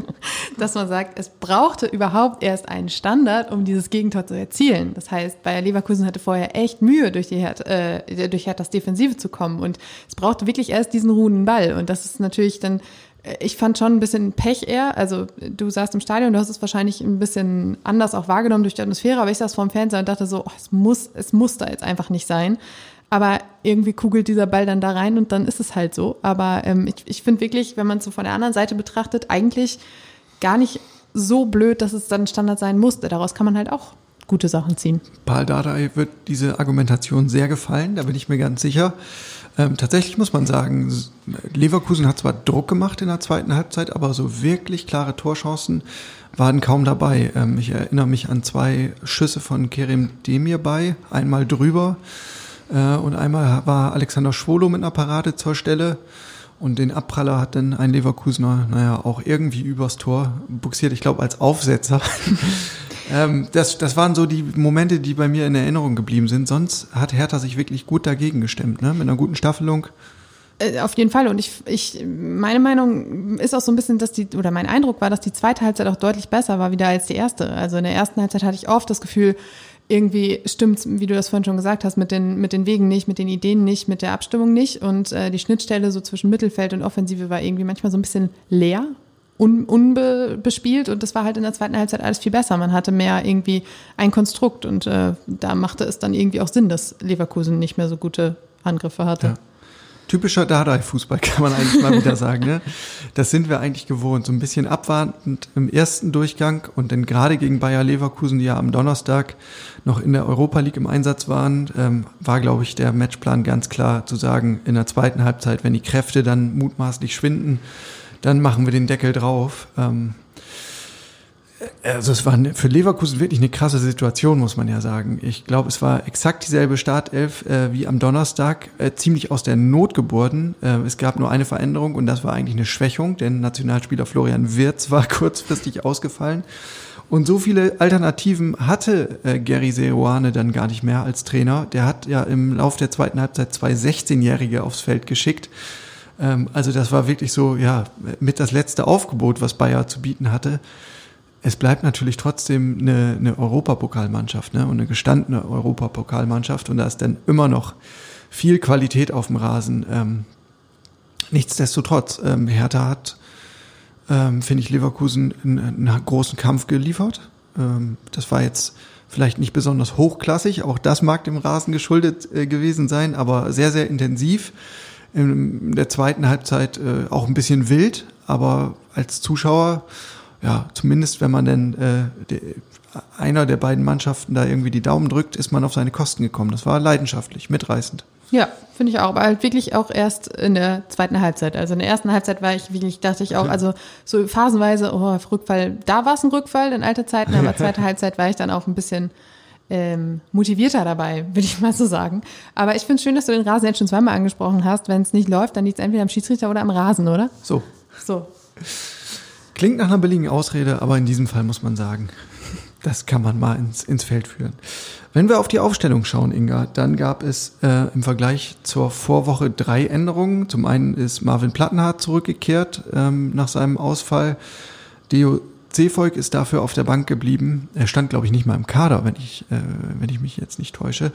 dass 0.58 0.76
man 0.76 0.88
sagt, 0.88 1.20
es 1.20 1.30
brauchte 1.30 1.86
überhaupt 1.86 2.44
erst 2.44 2.70
einen 2.70 2.90
Standard, 2.90 3.52
um 3.52 3.66
dieses 3.66 3.90
Gegentor 3.90 4.26
zu 4.26 4.36
erzielen. 4.36 4.94
Das 4.94 5.12
heißt, 5.12 5.44
Bayer 5.44 5.62
Leverkusen 5.62 6.06
hatte 6.06 6.20
vorher 6.20 6.56
echt 6.56 6.82
Mühe, 6.82 7.12
durch, 7.12 7.28
die 7.28 7.38
Her 7.38 7.56
äh, 7.68 8.30
durch 8.30 8.48
Herthas 8.48 8.70
Defensive 8.70 9.18
zu 9.18 9.30
kommen. 9.30 9.60
Und 9.60 9.78
es 10.08 10.16
brauchte 10.16 10.48
wirklich 10.48 10.70
erst 10.70 10.94
diesen 10.94 11.10
ruhenden 11.10 11.46
Ball. 11.46 11.74
Und 11.74 11.90
das 11.90 12.06
ist 12.06 12.20
natürlich 12.20 12.60
dann, 12.60 12.80
äh, 13.24 13.36
ich 13.40 13.58
fand 13.58 13.78
schon 13.78 13.98
ein 13.98 14.00
bisschen 14.00 14.34
Pech 14.34 14.68
eher. 14.68 14.98
Also 14.98 15.28
du 15.38 15.70
saßt 15.70 15.94
im 15.94 16.02
Stadion, 16.02 16.34
du 16.34 16.40
hast 16.40 16.50
es 16.50 16.62
wahrscheinlich 16.62 17.02
ein 17.02 17.20
bisschen 17.20 17.78
anders 17.84 18.16
auch 18.16 18.28
wahrgenommen 18.28 18.64
durch 18.64 18.76
die 18.76 18.82
Atmosphäre, 18.82 19.22
aber 19.22 19.32
ich 19.32 19.38
saß 19.38 19.56
vor 19.56 19.66
dem 19.66 19.72
Fernseher 19.72 20.00
und 20.00 20.08
dachte 20.08 20.26
so, 20.26 20.44
oh, 20.46 20.52
es 20.56 20.72
muss, 20.72 21.10
es 21.14 21.34
muss 21.34 21.58
da 21.58 21.68
jetzt 21.68 21.84
einfach 21.84 22.10
nicht 22.10 22.28
sein. 22.28 22.58
Aber 23.10 23.40
irgendwie 23.64 23.94
kugelt 23.94 24.28
dieser 24.28 24.48
Ball 24.48 24.66
dann 24.66 24.82
da 24.82 24.92
rein 24.92 25.18
und 25.18 25.32
dann 25.32 25.48
ist 25.48 25.60
es 25.60 25.76
halt 25.76 25.94
so. 25.96 26.18
Aber 26.22 26.64
ähm, 26.66 26.88
ich, 26.88 26.96
ich 27.06 27.24
finde 27.24 27.42
wirklich, 27.42 27.78
wenn 27.78 27.88
man 27.88 28.00
es 28.00 28.06
so 28.06 28.12
von 28.12 28.24
der 28.24 28.34
anderen 28.34 28.54
Seite 28.54 28.76
betrachtet, 28.76 29.30
eigentlich 29.30 29.80
gar 30.42 30.58
nicht 30.58 30.80
so 31.14 31.46
blöd, 31.46 31.82
dass 31.82 31.94
es 31.94 32.08
dann 32.08 32.28
Standard 32.28 32.60
sein 32.60 32.78
musste. 32.78 33.08
Daraus 33.08 33.34
kann 33.34 33.46
man 33.46 33.58
halt 33.58 33.72
auch 33.72 33.94
gute 34.28 34.50
Sachen 34.50 34.78
ziehen. 34.78 35.02
Paul 35.26 35.46
Dardai 35.46 35.92
wird 35.96 36.10
diese 36.28 36.60
Argumentation 36.60 37.30
sehr 37.30 37.48
gefallen, 37.48 37.96
da 37.96 38.04
bin 38.04 38.16
ich 38.16 38.28
mir 38.28 38.38
ganz 38.38 38.62
sicher. 38.62 38.94
Ähm, 39.58 39.78
tatsächlich 39.78 40.18
muss 40.18 40.34
man 40.34 40.46
sagen, 40.46 40.92
Leverkusen 41.54 42.08
hat 42.08 42.20
zwar 42.20 42.34
Druck 42.34 42.68
gemacht 42.68 43.02
in 43.02 43.08
der 43.08 43.22
zweiten 43.22 43.56
Halbzeit, 43.56 43.96
aber 43.96 44.14
so 44.14 44.42
wirklich 44.42 44.86
klare 44.88 45.16
Torchancen 45.16 45.84
waren 46.36 46.60
kaum 46.60 46.84
dabei. 46.84 47.32
Ähm, 47.36 47.58
ich 47.58 47.70
erinnere 47.70 48.08
mich 48.08 48.30
an 48.30 48.44
zwei 48.44 48.94
Schüsse 49.04 49.40
von 49.40 49.70
Kerem 49.70 50.10
Demir 50.28 50.58
bei, 50.58 50.96
einmal 51.10 51.46
drüber 51.46 51.96
und 52.70 53.16
einmal 53.16 53.66
war 53.66 53.94
Alexander 53.94 54.34
Schwolo 54.34 54.70
mit 54.70 54.82
einer 54.82 54.92
Parade 54.92 55.36
zur 55.36 55.56
Stelle. 55.56 55.98
Und 56.60 56.80
den 56.80 56.92
Abpraller 56.92 57.40
hat 57.40 57.56
dann 57.56 57.74
ein 57.74 57.92
Leverkusener, 57.92 58.68
naja, 58.72 59.02
auch 59.04 59.22
irgendwie 59.24 59.62
übers 59.62 59.98
Tor 59.98 60.42
buxiert, 60.48 60.94
ich 60.94 61.02
glaube 61.02 61.22
als 61.22 61.42
Aufsetzer. 61.42 62.00
ähm, 63.12 63.50
das, 63.52 63.78
das 63.78 63.98
waren 63.98 64.16
so 64.16 64.26
die 64.26 64.42
Momente, 64.56 65.02
die 65.02 65.14
bei 65.16 65.28
mir 65.28 65.48
in 65.48 65.56
Erinnerung 65.56 65.96
geblieben 65.96 66.30
sind. 66.30 66.48
Sonst 66.48 66.88
hat 66.94 67.12
Hertha 67.12 67.40
sich 67.40 67.58
wirklich 67.58 67.86
gut 67.86 68.08
dagegen 68.08 68.40
gestemmt, 68.40 68.82
ne? 68.82 68.94
mit 68.94 69.02
einer 69.02 69.18
guten 69.18 69.36
Staffelung. 69.36 69.88
Äh, 70.60 70.80
auf 70.80 70.98
jeden 70.98 71.10
Fall. 71.10 71.28
Und 71.28 71.40
ich, 71.40 71.52
ich, 71.66 72.06
meine 72.06 72.62
Meinung 72.62 73.38
ist 73.38 73.54
auch 73.54 73.60
so 73.62 73.74
ein 73.74 73.76
bisschen, 73.76 73.98
dass 73.98 74.14
die, 74.14 74.28
oder 74.38 74.52
mein 74.52 74.66
Eindruck 74.66 75.02
war, 75.02 75.10
dass 75.10 75.20
die 75.20 75.34
zweite 75.34 75.66
Halbzeit 75.66 75.88
auch 75.88 75.98
deutlich 75.98 76.30
besser 76.30 76.58
war 76.58 76.72
wieder 76.72 76.88
als 76.88 77.08
die 77.08 77.16
erste. 77.16 77.52
Also 77.52 77.78
in 77.78 77.84
der 77.84 77.94
ersten 77.94 78.22
Halbzeit 78.22 78.44
hatte 78.44 78.56
ich 78.56 78.70
oft 78.70 78.90
das 78.90 79.02
Gefühl, 79.02 79.36
irgendwie 79.88 80.42
stimmt, 80.46 80.82
wie 80.86 81.06
du 81.06 81.14
das 81.14 81.30
vorhin 81.30 81.44
schon 81.44 81.58
gesagt 81.58 81.84
hast, 81.84 81.98
mit 81.98 82.12
den, 82.12 82.38
mit 82.38 82.54
den 82.54 82.66
Wegen 82.66 82.88
nicht, 82.88 83.08
mit 83.08 83.20
den 83.20 83.28
Ideen 83.28 83.64
nicht, 83.64 83.88
mit 83.88 84.02
der 84.02 84.14
Abstimmung 84.14 84.52
nicht. 84.54 84.82
Und 84.82 85.12
äh, 85.12 85.30
die 85.30 85.40
Schnittstelle 85.40 85.92
so 85.92 86.02
zwischen 86.02 86.30
Mittelfeld 86.30 86.74
und 86.74 86.82
Offensive 86.82 87.30
war 87.30 87.42
irgendwie 87.42 87.64
manchmal 87.64 87.92
so 87.92 87.98
ein 87.98 88.02
bisschen 88.02 88.30
leer, 88.50 88.88
un, 89.38 89.66
unbespielt. 89.66 90.90
Und 90.90 91.04
das 91.04 91.14
war 91.14 91.24
halt 91.24 91.38
in 91.38 91.44
der 91.44 91.54
zweiten 91.54 91.78
Halbzeit 91.78 92.02
alles 92.02 92.20
viel 92.20 92.32
besser. 92.32 92.58
Man 92.58 92.72
hatte 92.72 92.92
mehr 92.92 93.26
irgendwie 93.26 93.64
ein 93.96 94.10
Konstrukt 94.10 94.66
und 94.66 94.88
äh, 94.88 95.14
da 95.28 95.56
machte 95.56 95.84
es 95.84 96.00
dann 96.00 96.14
irgendwie 96.14 96.42
auch 96.42 96.48
Sinn, 96.48 96.68
dass 96.68 96.96
Leverkusen 97.02 97.60
nicht 97.60 97.78
mehr 97.78 97.88
so 97.88 97.98
gute 97.98 98.38
Angriffe 98.64 99.06
hatte. 99.06 99.28
Ja. 99.28 99.34
Typischer 100.08 100.46
Dardai-Fußball 100.46 101.20
kann 101.22 101.42
man 101.42 101.54
eigentlich 101.54 101.82
mal 101.82 101.98
wieder 101.98 102.16
sagen. 102.16 102.46
Ne? 102.46 102.62
Das 103.14 103.32
sind 103.32 103.50
wir 103.50 103.60
eigentlich 103.60 103.88
gewohnt. 103.88 104.26
So 104.26 104.32
ein 104.32 104.40
bisschen 104.40 104.68
abwartend 104.68 105.50
im 105.56 105.70
ersten 105.70 106.12
Durchgang 106.12 106.68
und 106.76 106.92
dann 106.92 107.06
gerade 107.06 107.38
gegen 107.38 107.60
Bayer 107.60 107.84
Leverkusen, 107.84 108.40
die 108.40 108.46
ja 108.46 108.58
am 108.58 108.72
Donnerstag 108.72 109.36
noch 109.84 110.00
in 110.00 110.14
der 110.14 110.28
Europa 110.28 110.60
League 110.60 110.78
im 110.78 110.88
Einsatz 110.88 111.28
waren, 111.28 111.70
ähm, 111.78 112.06
war, 112.20 112.42
glaube 112.42 112.64
ich, 112.64 112.76
der 112.76 112.92
Matchplan 112.92 113.44
ganz 113.44 113.70
klar 113.70 114.06
zu 114.06 114.16
sagen, 114.16 114.62
in 114.66 114.76
der 114.76 114.86
zweiten 114.86 115.24
Halbzeit, 115.24 115.64
wenn 115.64 115.74
die 115.74 115.82
Kräfte 115.82 116.24
dann 116.24 116.58
mutmaßlich 116.58 117.16
schwinden, 117.16 117.60
dann 118.22 118.42
machen 118.42 118.66
wir 118.66 118.72
den 118.72 118.88
Deckel 118.88 119.14
drauf. 119.14 119.68
Ähm, 119.78 120.16
also 121.84 122.12
es 122.12 122.26
war 122.26 122.38
für 122.54 122.68
Leverkusen 122.68 123.20
wirklich 123.20 123.40
eine 123.40 123.50
krasse 123.50 123.80
Situation, 123.80 124.40
muss 124.40 124.58
man 124.58 124.68
ja 124.68 124.82
sagen. 124.82 125.20
Ich 125.22 125.46
glaube, 125.46 125.70
es 125.70 125.82
war 125.82 126.06
exakt 126.08 126.46
dieselbe 126.46 126.76
Startelf 126.76 127.46
äh, 127.46 127.72
wie 127.72 127.88
am 127.88 128.00
Donnerstag, 128.00 128.70
äh, 128.78 128.92
ziemlich 128.94 129.32
aus 129.32 129.44
der 129.44 129.56
Not 129.56 129.94
geboren. 129.94 130.56
Äh, 130.62 130.80
es 130.86 130.98
gab 130.98 131.18
nur 131.18 131.32
eine 131.32 131.46
Veränderung 131.46 131.96
und 131.96 132.08
das 132.08 132.24
war 132.24 132.34
eigentlich 132.34 132.56
eine 132.56 132.66
Schwächung, 132.66 133.16
denn 133.18 133.40
Nationalspieler 133.40 134.06
Florian 134.06 134.56
Wirz 134.58 134.92
war 134.92 135.08
kurzfristig 135.08 135.86
ausgefallen. 135.86 136.44
Und 137.10 137.28
so 137.28 137.38
viele 137.40 137.76
Alternativen 137.80 138.58
hatte 138.60 139.20
äh, 139.24 139.40
Gary 139.40 139.72
Seruane 139.72 140.32
dann 140.32 140.52
gar 140.52 140.68
nicht 140.68 140.84
mehr 140.84 141.04
als 141.04 141.24
Trainer. 141.24 141.68
Der 141.72 141.86
hat 141.86 142.08
ja 142.08 142.24
im 142.24 142.58
Lauf 142.58 142.78
der 142.78 142.92
zweiten 142.92 143.22
Halbzeit 143.22 143.54
zwei 143.54 143.74
16-Jährige 143.74 144.64
aufs 144.64 144.82
Feld 144.82 145.08
geschickt. 145.08 145.50
Ähm, 146.20 146.50
also 146.52 146.74
das 146.74 146.92
war 146.92 147.08
wirklich 147.08 147.32
so, 147.32 147.56
ja, 147.56 147.86
mit 148.20 148.42
das 148.42 148.52
letzte 148.52 148.88
Aufgebot, 148.88 149.40
was 149.40 149.54
Bayer 149.54 149.88
zu 149.88 150.02
bieten 150.02 150.34
hatte 150.34 150.60
es 151.46 151.56
bleibt 151.56 151.84
natürlich 151.84 152.18
trotzdem 152.18 152.80
eine, 152.82 153.18
eine 153.20 153.38
Europapokalmannschaft 153.38 154.56
ne? 154.56 154.66
und 154.66 154.72
eine 154.72 154.88
gestandene 154.88 155.48
Europapokalmannschaft 155.48 156.72
und 156.72 156.78
da 156.78 156.88
ist 156.88 157.04
dann 157.04 157.18
immer 157.28 157.48
noch 157.48 157.76
viel 158.32 158.58
Qualität 158.58 159.12
auf 159.12 159.28
dem 159.28 159.36
Rasen. 159.36 159.86
Ähm, 159.92 160.26
nichtsdestotrotz, 161.30 162.20
ähm, 162.26 162.48
Hertha 162.48 162.90
hat, 162.90 163.18
ähm, 164.10 164.42
finde 164.42 164.64
ich, 164.64 164.72
Leverkusen 164.72 165.36
einen, 165.44 165.88
einen, 165.88 166.06
großen 166.06 166.36
Kampf 166.36 166.66
geliefert. 166.66 167.30
Ähm, 167.60 167.98
das 168.12 168.32
war 168.32 168.42
jetzt 168.42 168.76
vielleicht 169.08 169.38
nicht 169.38 169.54
besonders 169.54 169.98
hochklassig, 169.98 170.64
auch 170.64 170.80
das 170.80 171.04
mag 171.04 171.26
dem 171.26 171.38
Rasen 171.38 171.72
geschuldet 171.72 172.28
äh, 172.34 172.48
gewesen 172.48 172.88
sein, 172.88 173.14
aber 173.14 173.54
sehr, 173.54 173.72
sehr 173.72 173.88
intensiv. 173.88 174.52
In 175.14 175.76
der 175.76 175.90
zweiten 175.90 176.28
Halbzeit 176.28 176.80
äh, 176.80 177.06
auch 177.12 177.28
ein 177.28 177.36
bisschen 177.36 177.70
wild, 177.70 178.06
aber 178.26 178.74
als 178.96 179.22
Zuschauer 179.22 179.84
ja, 180.46 180.66
zumindest 180.74 181.22
wenn 181.22 181.32
man 181.32 181.46
denn 181.46 181.74
äh, 181.74 182.26
de, 182.30 182.56
einer 183.18 183.46
der 183.46 183.58
beiden 183.58 183.84
Mannschaften 183.84 184.36
da 184.36 184.46
irgendwie 184.46 184.72
die 184.72 184.82
Daumen 184.82 185.10
drückt, 185.10 185.36
ist 185.36 185.52
man 185.52 185.64
auf 185.64 185.74
seine 185.74 185.92
Kosten 185.92 186.24
gekommen. 186.24 186.52
Das 186.52 186.66
war 186.66 186.80
leidenschaftlich, 186.80 187.50
mitreißend. 187.50 188.06
Ja, 188.32 188.48
finde 188.76 188.92
ich 188.92 189.00
auch, 189.00 189.10
aber 189.10 189.22
halt 189.22 189.44
wirklich 189.44 189.76
auch 189.76 189.92
erst 189.92 190.28
in 190.28 190.56
der 190.56 190.84
zweiten 190.90 191.22
Halbzeit. 191.22 191.56
Also 191.56 191.74
in 191.74 191.80
der 191.80 191.88
ersten 191.88 192.12
Halbzeit 192.12 192.42
war 192.42 192.56
ich 192.56 192.72
wirklich, 192.72 193.00
dachte 193.00 193.24
ich 193.24 193.36
auch, 193.36 193.48
also 193.48 193.74
so 194.04 194.28
phasenweise, 194.28 194.94
oh, 194.94 195.18
Rückfall, 195.32 195.78
da 195.86 196.06
war 196.06 196.16
es 196.16 196.24
ein 196.24 196.32
Rückfall 196.32 196.74
in 196.74 196.84
alter 196.84 197.06
Zeiten, 197.08 197.34
aber 197.36 197.56
zweite 197.58 197.82
Halbzeit 197.82 198.18
war 198.18 198.30
ich 198.30 198.36
dann 198.36 198.50
auch 198.50 198.68
ein 198.68 198.76
bisschen 198.76 199.12
ähm, 199.70 200.22
motivierter 200.32 200.84
dabei, 200.86 201.26
würde 201.30 201.42
ich 201.42 201.60
mal 201.60 201.74
so 201.74 201.86
sagen. 201.86 202.22
Aber 202.54 202.76
ich 202.76 202.84
finde 202.84 202.96
es 202.96 203.04
schön, 203.04 203.16
dass 203.16 203.26
du 203.26 203.32
den 203.32 203.48
Rasen 203.48 203.66
jetzt 203.68 203.80
schon 203.80 203.88
zweimal 203.88 204.16
angesprochen 204.16 204.64
hast. 204.64 204.90
Wenn 204.90 205.02
es 205.02 205.14
nicht 205.14 205.28
läuft, 205.28 205.58
dann 205.58 205.66
liegt 205.66 205.80
es 205.80 205.84
entweder 205.84 206.04
am 206.04 206.10
Schiedsrichter 206.10 206.50
oder 206.50 206.62
am 206.62 206.70
Rasen, 206.70 207.08
oder? 207.08 207.30
So. 207.42 207.64
So. 208.06 208.28
Klingt 209.56 209.78
nach 209.78 209.88
einer 209.88 209.98
billigen 209.98 210.28
Ausrede, 210.28 210.82
aber 210.82 210.98
in 210.98 211.06
diesem 211.06 211.28
Fall 211.28 211.44
muss 211.44 211.64
man 211.64 211.78
sagen, 211.78 212.10
das 212.84 213.06
kann 213.06 213.22
man 213.22 213.40
mal 213.40 213.56
ins, 213.56 213.84
ins 213.84 214.04
Feld 214.04 214.28
führen. 214.28 214.52
Wenn 215.14 215.30
wir 215.30 215.40
auf 215.40 215.48
die 215.48 215.60
Aufstellung 215.60 216.04
schauen, 216.04 216.34
Inga, 216.34 216.68
dann 216.74 216.98
gab 216.98 217.24
es 217.24 217.54
äh, 217.64 217.88
im 217.96 218.04
Vergleich 218.04 218.58
zur 218.64 218.92
Vorwoche 218.92 219.50
drei 219.50 219.86
Änderungen. 219.86 220.50
Zum 220.50 220.66
einen 220.66 220.94
ist 220.94 221.22
Marvin 221.22 221.54
Plattenhardt 221.54 222.02
zurückgekehrt 222.02 222.84
ähm, 222.94 223.34
nach 223.34 223.48
seinem 223.48 223.78
Ausfall. 223.78 224.36
Deo 225.14 225.40
Zeefolk 225.70 226.18
ist 226.18 226.34
dafür 226.34 226.62
auf 226.62 226.74
der 226.74 226.84
Bank 226.84 227.08
geblieben. 227.08 227.70
Er 227.76 227.88
stand, 227.88 228.10
glaube 228.10 228.26
ich, 228.26 228.34
nicht 228.34 228.46
mal 228.46 228.56
im 228.56 228.68
Kader, 228.68 229.06
wenn 229.06 229.16
ich, 229.16 229.46
äh, 229.52 229.56
wenn 230.00 230.10
ich 230.10 230.20
mich 230.20 230.36
jetzt 230.36 230.60
nicht 230.60 230.76
täusche. 230.76 231.14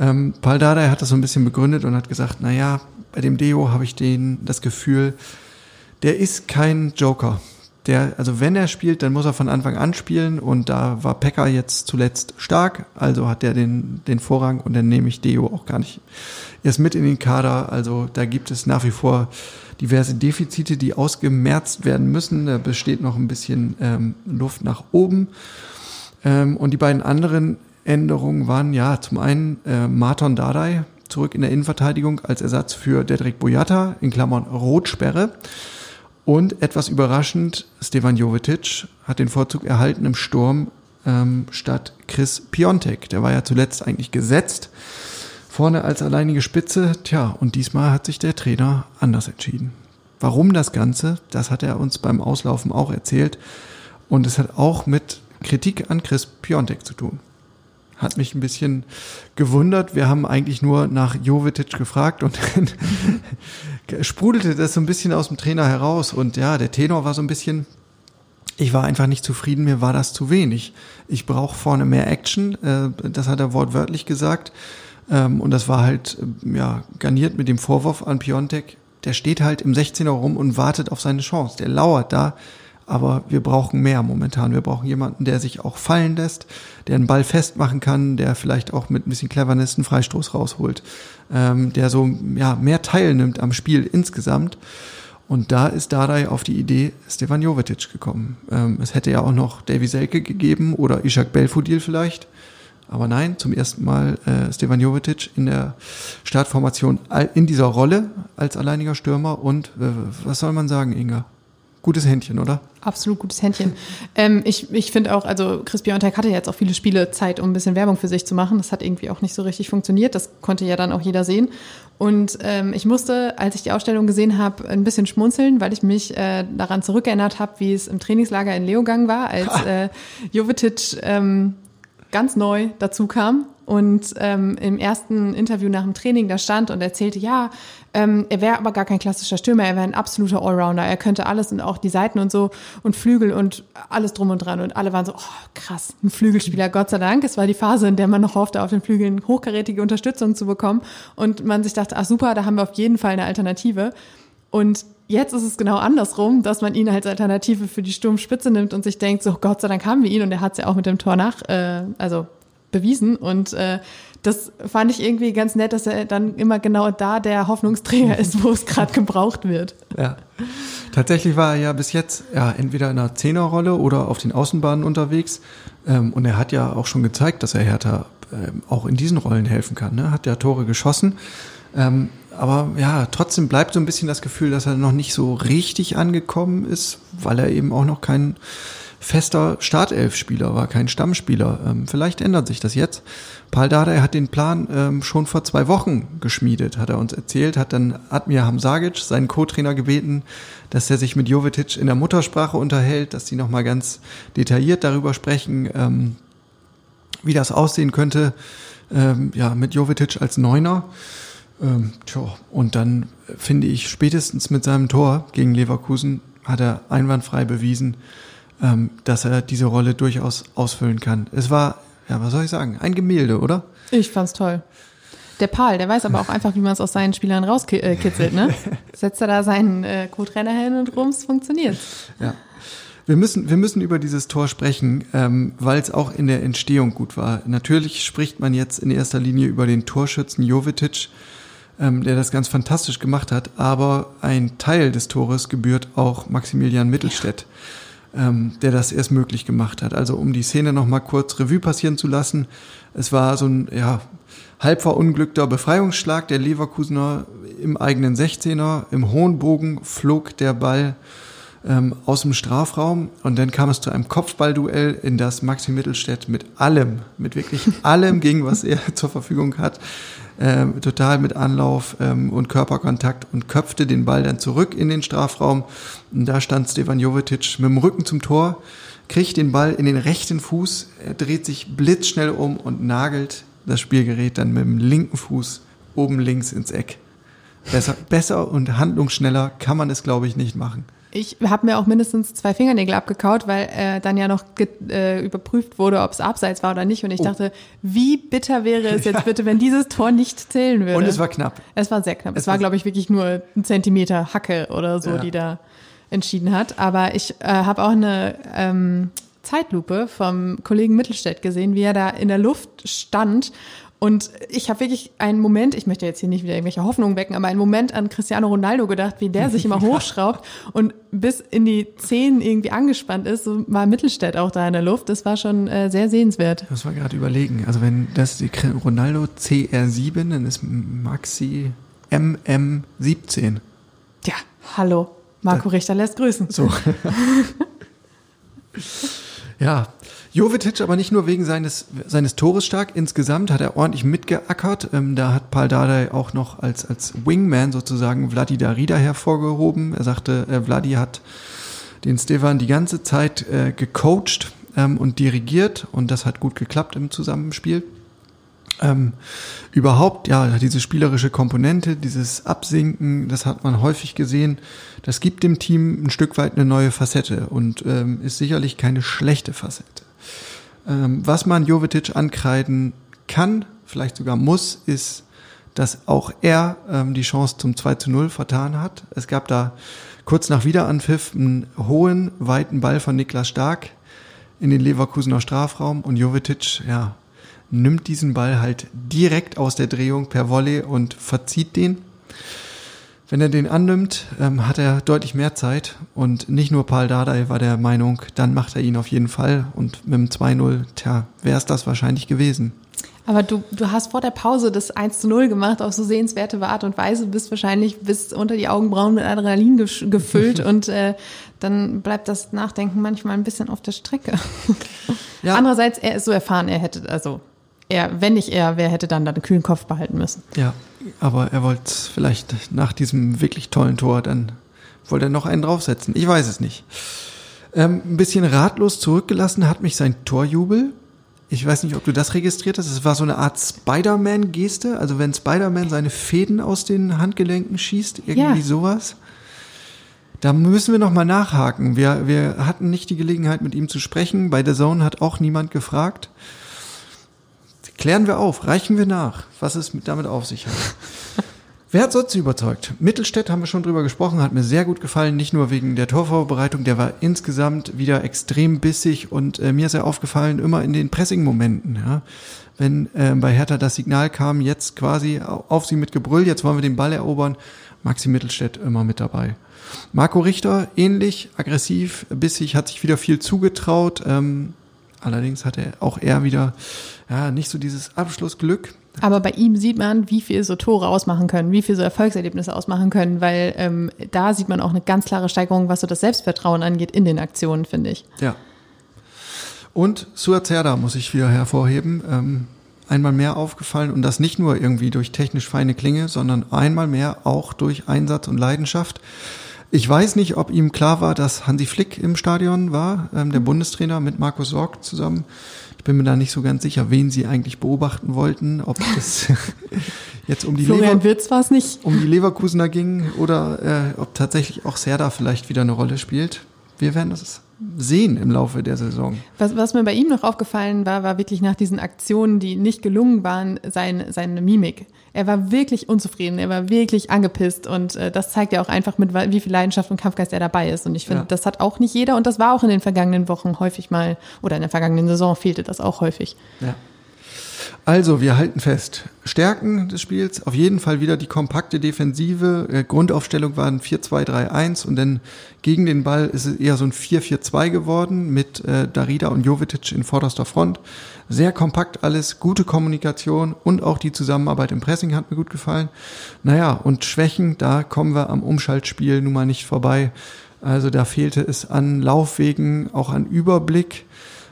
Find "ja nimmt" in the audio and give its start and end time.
386.86-388.08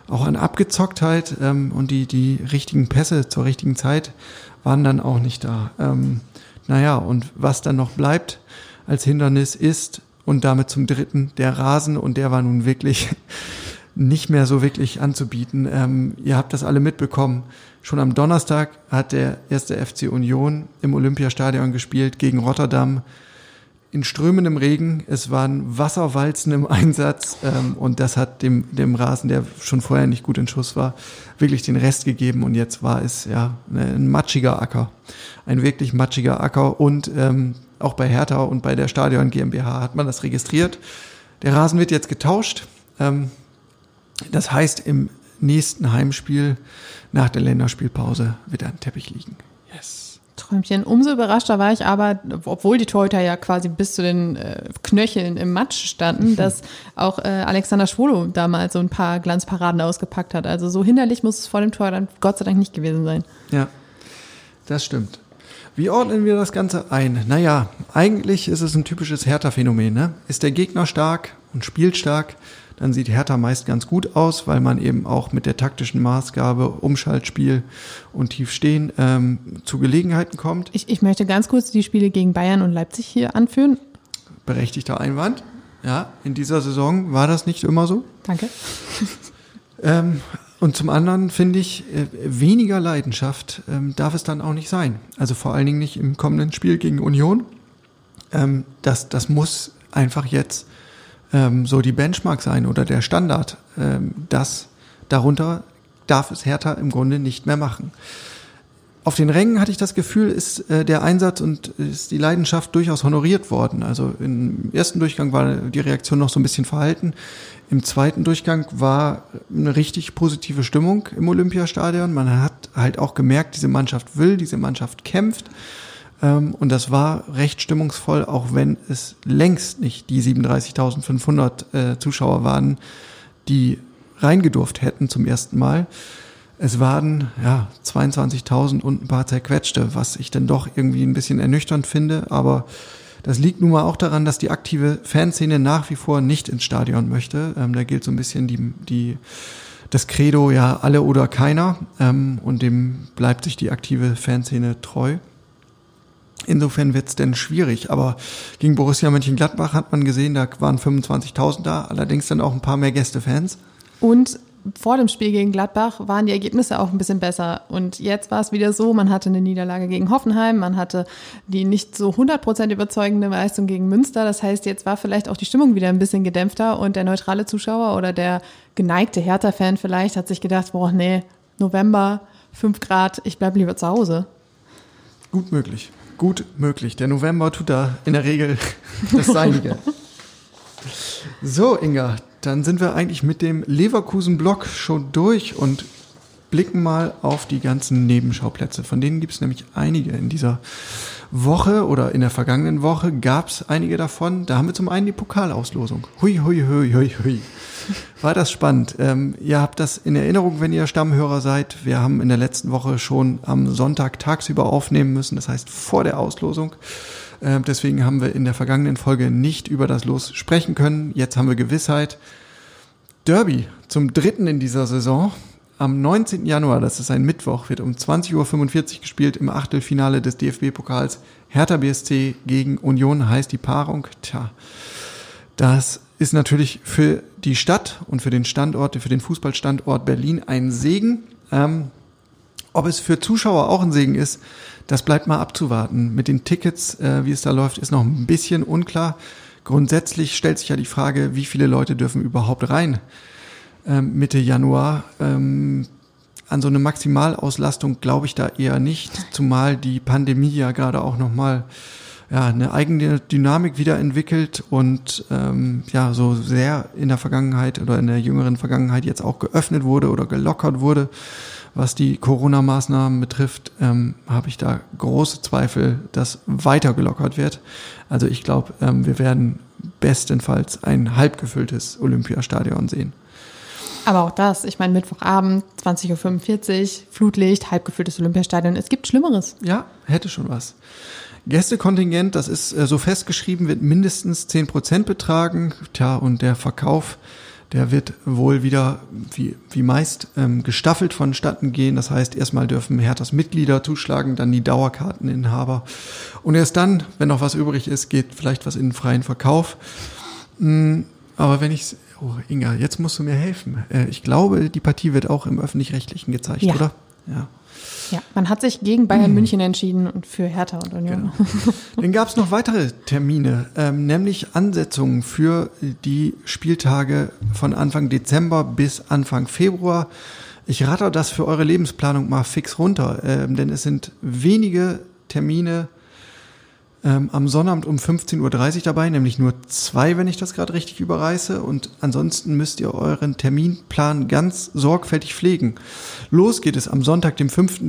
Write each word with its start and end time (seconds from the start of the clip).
auch 0.09 0.27
an 0.27 0.37
Abgezocktheit 0.37 1.37
ähm, 1.41 1.73
und 1.73 1.91
die, 1.91 2.07
die 2.07 2.39
richtigen 2.53 2.89
Pässe 2.89 3.29
zur 3.29 3.45
richtigen 3.45 3.77
Zeit 3.77 4.13
waren 4.63 4.85
dann 4.85 5.01
auch 5.01 5.19
nicht 5.19 5.45
da. 5.45 5.71
Ähm, 5.79 6.21
naja, 6.69 6.97
und 6.97 7.27
was 7.35 7.63
dann 7.63 7.77
noch 7.77 7.91
bleibt 7.91 8.41
als 8.87 9.05
Hindernis 9.05 9.55
ist, 9.55 10.03
und 10.27 10.45
damit 10.45 10.69
zum 10.69 10.87
dritten, 10.87 11.31
der 11.39 11.57
Rasen, 11.57 11.97
und 11.97 12.19
der 12.19 12.31
war 12.31 12.43
nun 12.43 12.67
wirklich 12.67 13.09
nicht 13.95 14.29
mehr 14.29 14.45
so 14.45 14.61
wirklich 14.61 15.01
anzubieten. 15.01 15.67
Ähm, 15.73 16.15
ihr 16.23 16.37
habt 16.37 16.53
das 16.53 16.65
alle 16.65 16.81
mitbekommen. 16.81 17.45
Schon 17.81 18.01
am 18.01 18.15
Donnerstag 18.15 18.71
hat 18.91 19.13
der 19.13 19.39
erste 19.49 19.75
FC 19.75 20.11
Union 20.11 20.65
im 20.83 20.93
Olympiastadion 20.93 21.73
gespielt 21.73 22.19
gegen 22.19 22.41
Rotterdam 22.41 23.03
in 23.97 24.05
strömendem 24.05 24.59
Regen. 24.59 25.05
Es 25.07 25.31
waren 25.31 25.79
Wasserwalzen 25.79 26.53
im 26.53 26.67
Einsatz 26.67 27.39
ähm, 27.43 27.75
und 27.79 27.99
das 27.99 28.19
hat 28.19 28.43
dem, 28.43 28.65
dem 28.77 28.95
Rasen, 28.95 29.29
der 29.29 29.43
schon 29.59 29.81
vorher 29.81 30.07
nicht 30.07 30.23
gut 30.23 30.37
in 30.37 30.47
Schuss 30.47 30.77
war, 30.77 30.95
wirklich 31.39 31.63
den 31.63 31.77
Rest 31.77 32.05
gegeben 32.05 32.43
und 32.43 32.55
jetzt 32.55 32.83
war 32.83 33.03
es 33.03 33.25
ja 33.25 33.55
ein 33.75 34.09
matschiger 34.09 34.61
Acker. 34.61 34.93
Ein 35.47 35.63
wirklich 35.63 35.95
matschiger 35.95 36.43
Acker 36.43 36.79
und 36.79 37.11
ähm, 37.17 37.55
auch 37.79 37.95
bei 37.95 38.07
Hertha 38.07 38.43
und 38.43 38.63
bei 38.63 38.77
der 38.77 38.89
Stadion 38.89 39.31
GmbH 39.31 39.81
hat 39.81 39.95
man 39.95 40.05
das 40.05 40.23
registriert. 40.23 40.79
Der 41.41 41.55
Rasen 41.55 41.79
wird 41.79 41.91
jetzt 41.91 42.11
getauscht. 42.11 42.67
Ähm, 43.01 43.31
das 44.31 44.53
heißt, 44.53 44.81
im 44.81 45.09
nächsten 45.41 45.91
Heimspiel 45.93 46.59
nach 47.13 47.31
der 47.31 47.41
Länderspielpause 47.41 48.35
wird 48.45 48.63
ein 48.63 48.79
Teppich 48.79 49.09
liegen. 49.09 49.37
Yes. 49.75 50.06
Träumchen. 50.37 50.85
Umso 50.85 51.11
überraschter 51.11 51.59
war 51.59 51.73
ich 51.73 51.85
aber, 51.85 52.21
obwohl 52.45 52.79
die 52.79 52.87
Torhüter 52.87 53.21
ja 53.21 53.37
quasi 53.37 53.69
bis 53.69 53.95
zu 53.95 54.03
den 54.03 54.37
äh, 54.37 54.63
Knöcheln 54.83 55.37
im 55.37 55.53
Matsch 55.53 55.87
standen, 55.87 56.37
dass 56.37 56.63
auch 56.95 57.19
äh, 57.19 57.23
Alexander 57.29 57.87
Schwolo 57.87 58.27
damals 58.27 58.75
so 58.75 58.79
ein 58.79 58.89
paar 58.89 59.21
Glanzparaden 59.21 59.81
ausgepackt 59.81 60.35
hat. 60.35 60.47
Also 60.47 60.69
so 60.69 60.85
hinderlich 60.85 61.23
muss 61.23 61.39
es 61.41 61.47
vor 61.47 61.61
dem 61.61 61.73
Tor 61.73 61.91
dann 61.91 62.09
Gott 62.21 62.39
sei 62.39 62.45
Dank 62.45 62.59
nicht 62.59 62.75
gewesen 62.75 63.05
sein. 63.05 63.25
Ja, 63.51 63.69
das 64.67 64.85
stimmt. 64.85 65.19
Wie 65.77 65.91
ordnen 65.91 66.25
wir 66.25 66.37
das 66.37 66.53
Ganze 66.53 66.91
ein? 66.91 67.25
Naja, 67.29 67.69
eigentlich 67.93 68.49
ist 68.49 68.63
es 68.63 68.75
ein 68.75 68.85
typisches 68.85 69.27
Hertha-Phänomen. 69.27 69.93
Ne? 69.93 70.15
Ist 70.27 70.43
der 70.43 70.51
Gegner 70.51 70.87
stark 70.87 71.35
und 71.53 71.67
spielt 71.67 71.99
stark, 71.99 72.37
dann 72.77 72.93
sieht 72.93 73.09
Hertha 73.09 73.37
meist 73.37 73.67
ganz 73.67 73.87
gut 73.87 74.17
aus, 74.17 74.47
weil 74.47 74.61
man 74.61 74.79
eben 74.79 75.07
auch 75.07 75.33
mit 75.33 75.47
der 75.47 75.57
taktischen 75.57 76.03
Maßgabe 76.03 76.69
Umschaltspiel 76.69 77.63
und 78.13 78.31
Tiefstehen 78.31 78.93
ähm, 78.99 79.39
zu 79.65 79.79
Gelegenheiten 79.79 80.37
kommt. 80.37 80.71
Ich, 80.73 80.89
ich 80.89 81.03
möchte 81.03 81.25
ganz 81.27 81.49
kurz 81.49 81.71
die 81.71 81.83
Spiele 81.83 82.11
gegen 82.11 82.33
Bayern 82.33 82.63
und 82.63 82.73
Leipzig 82.73 83.07
hier 83.07 83.35
anführen. 83.35 83.79
Berechtigter 84.45 85.01
Einwand. 85.01 85.43
Ja, 85.83 86.11
in 86.25 86.35
dieser 86.35 86.61
Saison 86.61 87.13
war 87.13 87.27
das 87.27 87.47
nicht 87.47 87.65
immer 87.65 87.87
so. 87.87 88.05
Danke. 88.25 88.49
Ähm, 89.83 90.23
und 90.59 90.75
zum 90.75 90.89
anderen 90.89 91.29
finde 91.29 91.59
ich, 91.59 91.85
äh, 91.95 92.07
weniger 92.25 92.81
Leidenschaft 92.81 93.63
ähm, 93.69 93.95
darf 93.95 94.15
es 94.15 94.25
dann 94.25 94.41
auch 94.41 94.55
nicht 94.55 94.69
sein. 94.69 94.99
Also 95.19 95.35
vor 95.35 95.55
allen 95.55 95.67
Dingen 95.67 95.79
nicht 95.79 95.99
im 95.99 96.17
kommenden 96.17 96.53
Spiel 96.53 96.79
gegen 96.79 96.99
Union. 96.99 97.45
Ähm, 98.33 98.65
das, 98.81 99.11
das 99.11 99.29
muss 99.29 99.73
einfach 99.93 100.25
jetzt 100.25 100.67
ähm, 101.33 101.67
so 101.67 101.81
die 101.81 101.93
Benchmark 101.93 102.43
sein 102.43 102.67
oder 102.67 102.85
der 102.85 103.03
Standard. 103.03 103.57
Ähm, 103.79 104.15
das 104.29 104.69
darunter 105.09 105.63
darf 106.07 106.31
es 106.31 106.47
Hertha 106.47 106.73
im 106.73 106.91
Grunde 106.91 107.19
nicht 107.19 107.47
mehr 107.47 107.57
machen. 107.57 107.93
Auf 109.07 109.15
den 109.15 109.31
Rängen 109.31 109.61
hatte 109.61 109.71
ich 109.71 109.77
das 109.77 109.95
Gefühl, 109.95 110.31
ist 110.31 110.69
äh, 110.69 110.85
der 110.85 111.03
Einsatz 111.03 111.41
und 111.41 111.69
ist 111.79 112.11
die 112.11 112.19
Leidenschaft 112.19 112.75
durchaus 112.75 113.05
honoriert 113.05 113.53
worden. 113.53 113.85
Also 113.85 114.15
im 114.19 114.71
ersten 114.73 114.99
Durchgang 114.99 115.33
war 115.33 115.55
die 115.55 115.79
Reaktion 115.79 116.19
noch 116.19 116.29
so 116.29 116.41
ein 116.41 116.43
bisschen 116.43 116.65
verhalten. 116.65 117.15
Im 117.71 117.85
zweiten 117.85 118.25
Durchgang 118.25 118.67
war 118.73 119.23
eine 119.49 119.77
richtig 119.77 120.17
positive 120.17 120.65
Stimmung 120.65 121.09
im 121.17 121.29
Olympiastadion. 121.29 122.13
Man 122.13 122.43
hat 122.43 122.69
halt 122.75 122.99
auch 122.99 123.15
gemerkt, 123.15 123.55
diese 123.55 123.69
Mannschaft 123.69 124.19
will, 124.19 124.37
diese 124.37 124.57
Mannschaft 124.57 125.05
kämpft. 125.05 125.51
Ähm, 126.23 126.55
und 126.55 126.71
das 126.71 126.91
war 126.91 127.25
recht 127.33 127.61
stimmungsvoll, 127.61 128.25
auch 128.25 128.53
wenn 128.53 128.77
es 128.89 129.17
längst 129.25 129.81
nicht 129.81 130.11
die 130.11 130.23
37.500 130.23 131.93
äh, 131.93 131.99
Zuschauer 131.99 132.45
waren, 132.45 132.79
die 133.49 133.79
reingedurft 134.19 134.83
hätten 134.83 135.09
zum 135.09 135.27
ersten 135.27 135.59
Mal. 135.59 135.87
Es 136.59 136.81
waren 136.81 137.31
ja 137.43 137.69
22.000 137.85 138.81
und 138.81 139.05
ein 139.05 139.09
paar 139.09 139.27
zerquetschte, 139.27 139.95
was 139.95 140.17
ich 140.17 140.31
dann 140.31 140.47
doch 140.47 140.69
irgendwie 140.75 141.03
ein 141.03 141.13
bisschen 141.13 141.39
ernüchternd 141.39 141.87
finde. 141.87 142.31
Aber 142.31 142.65
das 143.23 143.39
liegt 143.39 143.61
nun 143.61 143.71
mal 143.71 143.83
auch 143.83 143.97
daran, 143.97 144.25
dass 144.25 144.39
die 144.39 144.51
aktive 144.51 145.01
Fanszene 145.03 145.59
nach 145.59 145.91
wie 145.91 145.97
vor 145.97 146.21
nicht 146.23 146.49
ins 146.49 146.65
Stadion 146.65 147.09
möchte. 147.11 147.55
Ähm, 147.59 147.75
da 147.75 147.85
gilt 147.85 148.05
so 148.05 148.11
ein 148.11 148.17
bisschen 148.17 148.47
die, 148.47 148.73
die, 148.89 149.19
das 149.91 150.07
Credo, 150.07 150.51
ja, 150.51 150.79
alle 150.81 151.03
oder 151.03 151.29
keiner. 151.29 151.77
Ähm, 152.01 152.39
und 152.43 152.63
dem 152.63 153.09
bleibt 153.17 153.45
sich 153.45 153.57
die 153.57 153.71
aktive 153.71 154.17
Fanszene 154.17 154.81
treu. 154.81 155.19
Insofern 156.47 156.95
wird's 156.95 157.17
denn 157.17 157.35
schwierig. 157.35 157.91
Aber 157.91 158.17
gegen 158.59 158.75
Borussia 158.75 159.11
Mönchengladbach 159.11 159.73
hat 159.73 159.93
man 159.93 160.05
gesehen, 160.05 160.35
da 160.35 160.49
waren 160.61 160.79
25.000 160.79 161.63
da, 161.63 161.85
allerdings 161.87 162.29
dann 162.29 162.41
auch 162.41 162.53
ein 162.53 162.61
paar 162.61 162.77
mehr 162.77 162.93
Gästefans. 162.93 163.59
Und 164.01 164.39
vor 164.79 164.97
dem 164.97 165.09
Spiel 165.09 165.31
gegen 165.31 165.53
Gladbach 165.53 166.01
waren 166.01 166.27
die 166.27 166.33
Ergebnisse 166.33 166.81
auch 166.81 166.91
ein 166.91 166.99
bisschen 166.99 167.21
besser. 167.21 167.63
Und 167.69 167.99
jetzt 168.01 168.31
war 168.31 168.41
es 168.41 168.53
wieder 168.53 168.73
so, 168.73 168.93
man 168.93 169.11
hatte 169.11 169.29
eine 169.29 169.41
Niederlage 169.41 169.89
gegen 169.89 170.11
Hoffenheim, 170.11 170.59
man 170.59 170.77
hatte 170.77 171.07
die 171.47 171.65
nicht 171.65 171.97
so 171.97 172.11
100% 172.11 172.73
überzeugende 172.73 173.29
Leistung 173.29 173.67
gegen 173.67 173.89
Münster. 173.89 174.25
Das 174.25 174.43
heißt, 174.43 174.67
jetzt 174.67 174.87
war 174.87 174.97
vielleicht 174.97 175.29
auch 175.29 175.37
die 175.37 175.45
Stimmung 175.45 175.75
wieder 175.75 175.89
ein 175.89 175.99
bisschen 175.99 176.25
gedämpfter 176.25 176.79
und 176.79 176.97
der 176.97 177.05
neutrale 177.05 177.47
Zuschauer 177.47 177.97
oder 177.97 178.13
der 178.13 178.43
geneigte 178.75 179.21
Hertha-Fan 179.21 179.77
vielleicht 179.77 180.17
hat 180.17 180.29
sich 180.29 180.41
gedacht, 180.41 180.73
boah, 180.73 180.91
nee, 180.91 181.23
November, 181.59 182.23
5 182.53 182.81
Grad, 182.81 183.21
ich 183.25 183.39
bleib 183.39 183.57
lieber 183.57 183.77
zu 183.77 183.87
Hause. 183.87 184.27
Gut 185.31 185.53
möglich. 185.53 185.91
Gut 186.17 186.45
möglich. 186.57 186.97
Der 186.97 187.09
November 187.09 187.53
tut 187.53 187.69
da 187.69 187.99
in 188.05 188.15
der 188.15 188.25
Regel 188.25 188.57
das 189.13 189.27
Seinige. 189.27 189.79
So, 191.43 191.77
Inga, 191.77 192.17
dann 192.41 192.65
sind 192.65 192.81
wir 192.81 192.95
eigentlich 192.95 193.23
mit 193.23 193.43
dem 193.43 193.65
Leverkusen-Block 193.67 194.67
schon 194.67 195.13
durch 195.13 195.57
und 195.57 195.85
blicken 196.51 196.83
mal 196.83 197.13
auf 197.23 197.47
die 197.47 197.61
ganzen 197.61 198.07
Nebenschauplätze. 198.07 198.85
Von 198.85 199.01
denen 199.01 199.21
gibt 199.21 199.33
es 199.33 199.41
nämlich 199.41 199.65
einige 199.75 200.13
in 200.13 200.29
dieser 200.29 200.61
Woche 201.31 201.87
oder 201.87 202.13
in 202.13 202.21
der 202.21 202.31
vergangenen 202.31 202.83
Woche 202.83 203.13
gab 203.13 203.49
es 203.49 203.69
einige 203.69 203.97
davon. 203.97 204.47
Da 204.47 204.57
haben 204.57 204.67
wir 204.67 204.75
zum 204.75 204.89
einen 204.89 205.07
die 205.07 205.13
Pokalauslosung. 205.13 206.07
Hui, 206.23 206.41
hui, 206.43 206.63
hui, 206.63 206.93
hui, 206.93 207.11
hui. 207.23 207.41
War 208.23 208.33
das 208.33 208.51
spannend. 208.51 208.97
Ähm, 208.99 209.35
ihr 209.41 209.61
habt 209.61 209.79
das 209.79 209.99
in 209.99 210.17
Erinnerung, 210.17 210.61
wenn 210.61 210.73
ihr 210.73 210.87
Stammhörer 210.87 211.43
seid. 211.43 211.85
Wir 211.85 212.01
haben 212.01 212.23
in 212.23 212.29
der 212.29 212.39
letzten 212.39 212.71
Woche 212.71 212.99
schon 212.99 213.41
am 213.43 213.69
Sonntag 213.69 214.19
tagsüber 214.19 214.73
aufnehmen 214.73 215.13
müssen, 215.13 215.37
das 215.37 215.49
heißt 215.49 215.69
vor 215.69 216.03
der 216.03 216.19
Auslosung. 216.19 216.75
Ähm, 217.43 217.63
deswegen 217.65 218.05
haben 218.05 218.23
wir 218.23 218.35
in 218.35 218.47
der 218.47 218.55
vergangenen 218.55 218.97
Folge 218.97 219.31
nicht 219.31 219.69
über 219.69 219.87
das 219.87 220.07
Los 220.07 220.33
sprechen 220.35 220.75
können. 220.75 221.13
Jetzt 221.15 221.37
haben 221.37 221.49
wir 221.49 221.57
Gewissheit. 221.57 222.19
Derby 223.27 223.67
zum 223.89 224.15
dritten 224.15 224.47
in 224.47 224.61
dieser 224.61 224.87
Saison. 224.87 225.33
Am 225.79 226.01
19. 226.01 226.47
Januar, 226.47 226.81
das 226.81 227.01
ist 227.01 227.11
ein 227.11 227.23
Mittwoch, 227.23 227.69
wird 227.69 227.81
um 227.81 227.93
20.45 227.93 228.95
Uhr 228.95 229.01
gespielt 229.03 229.37
im 229.37 229.51
Achtelfinale 229.51 230.23
des 230.23 230.39
DFB-Pokals. 230.39 231.21
Hertha 231.49 231.77
BSC 231.77 232.35
gegen 232.47 232.79
Union 232.79 233.29
heißt 233.29 233.53
die 233.53 233.59
Paarung. 233.59 234.07
Tja, 234.23 234.53
das 235.57 236.01
ist 236.19 236.33
natürlich 236.33 236.81
für 236.85 237.23
die 237.45 237.57
Stadt 237.57 238.01
und 238.07 238.23
für 238.23 238.31
den 238.31 238.45
Standort, 238.45 238.97
für 238.97 239.09
den 239.09 239.21
Fußballstandort 239.21 240.05
Berlin 240.05 240.43
ein 240.47 240.71
Segen. 240.71 241.25
Ähm, 241.53 241.91
ob 242.73 242.87
es 242.87 243.01
für 243.01 243.21
Zuschauer 243.21 243.69
auch 243.69 243.83
ein 243.83 243.93
Segen 243.93 244.15
ist, 244.15 244.41
das 244.87 245.03
bleibt 245.03 245.27
mal 245.27 245.39
abzuwarten. 245.39 246.15
Mit 246.15 246.29
den 246.29 246.45
Tickets, 246.45 247.01
äh, 247.01 247.25
wie 247.25 247.33
es 247.33 247.43
da 247.43 247.51
läuft, 247.51 247.79
ist 247.79 247.91
noch 247.91 248.03
ein 248.03 248.27
bisschen 248.27 248.63
unklar. 248.63 249.17
Grundsätzlich 249.65 250.37
stellt 250.37 250.59
sich 250.59 250.69
ja 250.69 250.77
die 250.77 250.85
Frage, 250.85 251.35
wie 251.35 251.45
viele 251.45 251.67
Leute 251.67 251.97
dürfen 251.97 252.23
überhaupt 252.23 252.69
rein 252.71 253.01
ähm, 253.87 254.15
Mitte 254.19 254.39
Januar. 254.39 255.05
Ähm, 255.21 255.87
an 256.49 256.63
so 256.63 256.69
eine 256.69 256.79
Maximalauslastung 256.79 258.01
glaube 258.01 258.27
ich 258.27 258.35
da 258.35 258.49
eher 258.57 258.79
nicht, 258.79 259.13
zumal 259.33 259.77
die 259.77 259.99
Pandemie 259.99 260.51
ja 260.51 260.71
gerade 260.71 261.03
auch 261.03 261.19
nochmal 261.19 261.65
ja, 262.31 262.47
eine 262.47 262.73
eigene 262.73 263.21
Dynamik 263.21 263.79
wiederentwickelt 263.79 264.65
und 264.71 265.25
ähm, 265.31 265.85
ja, 265.93 266.13
so 266.13 266.35
sehr 266.35 266.89
in 266.97 267.09
der 267.09 267.19
Vergangenheit 267.19 267.81
oder 267.81 267.99
in 267.99 268.09
der 268.09 268.21
jüngeren 268.21 268.57
Vergangenheit 268.57 269.05
jetzt 269.05 269.23
auch 269.23 269.39
geöffnet 269.39 269.85
wurde 269.85 270.11
oder 270.11 270.27
gelockert 270.27 270.81
wurde. 270.81 271.09
Was 271.75 271.95
die 271.95 272.17
Corona-Maßnahmen 272.17 273.21
betrifft, 273.21 273.71
ähm, 273.81 274.15
habe 274.27 274.49
ich 274.49 274.57
da 274.57 274.81
große 274.97 275.43
Zweifel, 275.43 275.99
dass 276.13 276.39
weiter 276.47 276.95
gelockert 276.95 277.37
wird. 277.37 277.61
Also 278.09 278.27
ich 278.27 278.43
glaube, 278.43 278.73
ähm, 278.81 279.05
wir 279.05 279.19
werden 279.19 279.59
bestenfalls 280.01 280.83
ein 280.85 281.17
halbgefülltes 281.17 282.01
Olympiastadion 282.01 282.89
sehen. 282.89 283.13
Aber 284.07 284.23
auch 284.23 284.31
das, 284.31 284.65
ich 284.65 284.79
meine, 284.79 284.93
Mittwochabend, 284.93 285.65
20.45 285.85 286.81
Uhr, 286.81 286.89
Flutlicht, 287.11 287.71
halbgefülltes 287.73 288.21
Olympiastadion. 288.21 288.77
Es 288.77 288.89
gibt 288.89 289.07
Schlimmeres. 289.07 289.57
Ja, 289.63 289.85
hätte 290.07 290.29
schon 290.29 290.49
was. 290.49 290.75
Gästekontingent, 291.47 292.35
das 292.35 292.49
ist 292.49 292.73
äh, 292.73 292.87
so 292.87 292.99
festgeschrieben, 292.99 293.69
wird 293.69 293.83
mindestens 293.83 294.47
10 294.47 294.67
Prozent 294.67 295.07
betragen. 295.07 295.73
Tja, 295.93 296.17
und 296.17 296.43
der 296.43 296.57
Verkauf 296.57 297.19
der 297.73 297.91
wird 297.91 298.13
wohl 298.25 298.63
wieder, 298.63 299.01
wie, 299.35 299.57
wie 299.71 299.83
meist, 299.83 300.29
ähm, 300.37 300.63
gestaffelt 300.63 301.13
vonstatten 301.13 301.73
gehen. 301.73 301.97
Das 301.97 302.11
heißt, 302.11 302.37
erstmal 302.37 302.67
dürfen 302.67 302.99
Herthas 302.99 303.33
Mitglieder 303.33 303.83
zuschlagen, 303.83 304.37
dann 304.37 304.53
die 304.53 304.63
Dauerkarteninhaber. 304.63 305.85
Und 306.43 306.55
erst 306.55 306.77
dann, 306.77 307.03
wenn 307.19 307.29
noch 307.29 307.41
was 307.41 307.55
übrig 307.55 307.89
ist, 307.89 308.09
geht 308.09 308.35
vielleicht 308.35 308.67
was 308.67 308.77
in 308.77 308.87
den 308.87 308.93
freien 308.93 309.23
Verkauf. 309.23 309.77
Mhm, 310.59 311.07
aber 311.37 311.61
wenn 311.61 311.73
ich, 311.73 311.97
oh 312.21 312.35
Inga, 312.49 312.75
jetzt 312.75 313.01
musst 313.01 313.19
du 313.19 313.25
mir 313.25 313.35
helfen. 313.35 313.85
Äh, 313.91 314.07
ich 314.07 314.23
glaube, 314.23 314.71
die 314.71 314.81
Partie 314.81 315.13
wird 315.13 315.29
auch 315.29 315.47
im 315.47 315.59
Öffentlich-Rechtlichen 315.59 316.31
gezeigt, 316.31 316.63
ja. 316.63 316.75
oder? 316.75 316.93
Ja. 317.27 317.49
Ja, 318.11 318.23
man 318.35 318.49
hat 318.49 318.61
sich 318.61 318.81
gegen 318.81 319.09
Bayern 319.09 319.33
München 319.33 319.61
entschieden 319.61 320.07
und 320.07 320.27
für 320.27 320.47
Hertha 320.47 320.79
und 320.79 320.93
Union. 320.93 321.33
Genau. 321.33 321.77
Dann 321.97 322.13
gab 322.13 322.29
es 322.29 322.37
noch 322.37 322.51
weitere 322.51 322.91
Termine, 323.07 323.67
ähm, 323.77 324.07
nämlich 324.07 324.49
Ansetzungen 324.55 325.23
für 325.23 325.71
die 326.05 326.35
Spieltage 326.45 327.31
von 327.55 327.75
Anfang 327.75 328.09
Dezember 328.09 328.65
bis 328.65 329.03
Anfang 329.09 329.49
Februar. 329.49 330.09
Ich 330.67 330.87
rate 330.87 331.11
das 331.11 331.31
für 331.31 331.47
eure 331.47 331.65
Lebensplanung 331.65 332.29
mal 332.29 332.45
fix 332.45 332.79
runter, 332.79 333.23
ähm, 333.25 333.57
denn 333.57 333.71
es 333.71 333.83
sind 333.83 334.13
wenige 334.21 335.01
Termine 335.29 335.89
ähm, 337.05 337.31
am 337.33 337.49
Sonnabend 337.49 337.87
um 337.87 337.97
15.30 337.97 338.41
Uhr 338.77 338.83
dabei, 338.83 339.11
nämlich 339.11 339.39
nur 339.39 339.55
zwei, 339.69 340.17
wenn 340.17 340.29
ich 340.29 340.37
das 340.37 340.55
gerade 340.55 340.73
richtig 340.73 341.01
überreiße. 341.01 341.63
Und 341.63 341.91
ansonsten 342.01 342.57
müsst 342.57 342.81
ihr 342.81 342.95
euren 342.95 343.37
Terminplan 343.37 344.29
ganz 344.29 344.71
sorgfältig 344.75 345.35
pflegen. 345.35 345.77
Los 346.31 346.61
geht 346.61 346.77
es 346.77 346.89
am 346.89 347.03
Sonntag, 347.03 347.37
dem 347.37 347.49
5. 347.49 347.81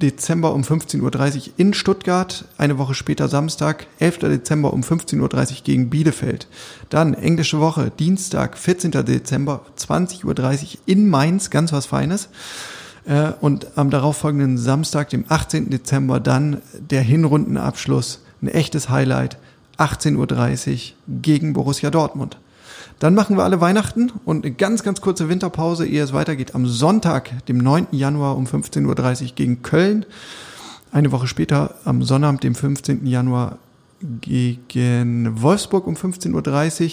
Dezember 0.00 0.54
um 0.54 0.62
15.30 0.62 1.36
Uhr 1.36 1.52
in 1.56 1.74
Stuttgart, 1.74 2.44
eine 2.56 2.78
Woche 2.78 2.94
später 2.94 3.28
Samstag, 3.28 3.86
11. 3.98 4.18
Dezember 4.18 4.72
um 4.72 4.82
15.30 4.82 5.20
Uhr 5.20 5.56
gegen 5.64 5.90
Bielefeld. 5.90 6.46
Dann 6.88 7.14
englische 7.14 7.58
Woche, 7.58 7.90
Dienstag, 7.98 8.56
14. 8.56 8.92
Dezember, 8.92 9.62
20.30 9.76 10.24
Uhr 10.24 10.80
in 10.86 11.10
Mainz, 11.10 11.50
ganz 11.50 11.72
was 11.72 11.86
Feines. 11.86 12.28
Äh, 13.06 13.32
und 13.40 13.76
am 13.76 13.90
darauffolgenden 13.90 14.56
Samstag, 14.56 15.08
dem 15.10 15.24
18. 15.28 15.70
Dezember, 15.70 16.20
dann 16.20 16.62
der 16.78 17.02
Hinrundenabschluss 17.02 18.20
ein 18.42 18.48
echtes 18.48 18.88
Highlight, 18.88 19.38
18.30 19.78 20.72
Uhr 20.72 21.20
gegen 21.22 21.52
Borussia 21.52 21.90
Dortmund. 21.90 22.38
Dann 22.98 23.14
machen 23.14 23.36
wir 23.36 23.44
alle 23.44 23.60
Weihnachten 23.60 24.10
und 24.24 24.44
eine 24.44 24.54
ganz, 24.54 24.82
ganz 24.82 25.00
kurze 25.00 25.28
Winterpause, 25.28 25.86
ehe 25.86 26.02
es 26.02 26.12
weitergeht. 26.12 26.54
Am 26.54 26.66
Sonntag, 26.66 27.46
dem 27.46 27.58
9. 27.58 27.88
Januar 27.92 28.36
um 28.36 28.46
15.30 28.46 29.22
Uhr 29.22 29.28
gegen 29.36 29.62
Köln. 29.62 30.04
Eine 30.90 31.12
Woche 31.12 31.28
später, 31.28 31.74
am 31.84 32.02
Sonnabend, 32.02 32.42
dem 32.42 32.54
15. 32.54 33.06
Januar 33.06 33.58
gegen 34.20 35.40
Wolfsburg 35.40 35.86
um 35.86 35.94
15.30 35.94 36.84
Uhr. 36.84 36.90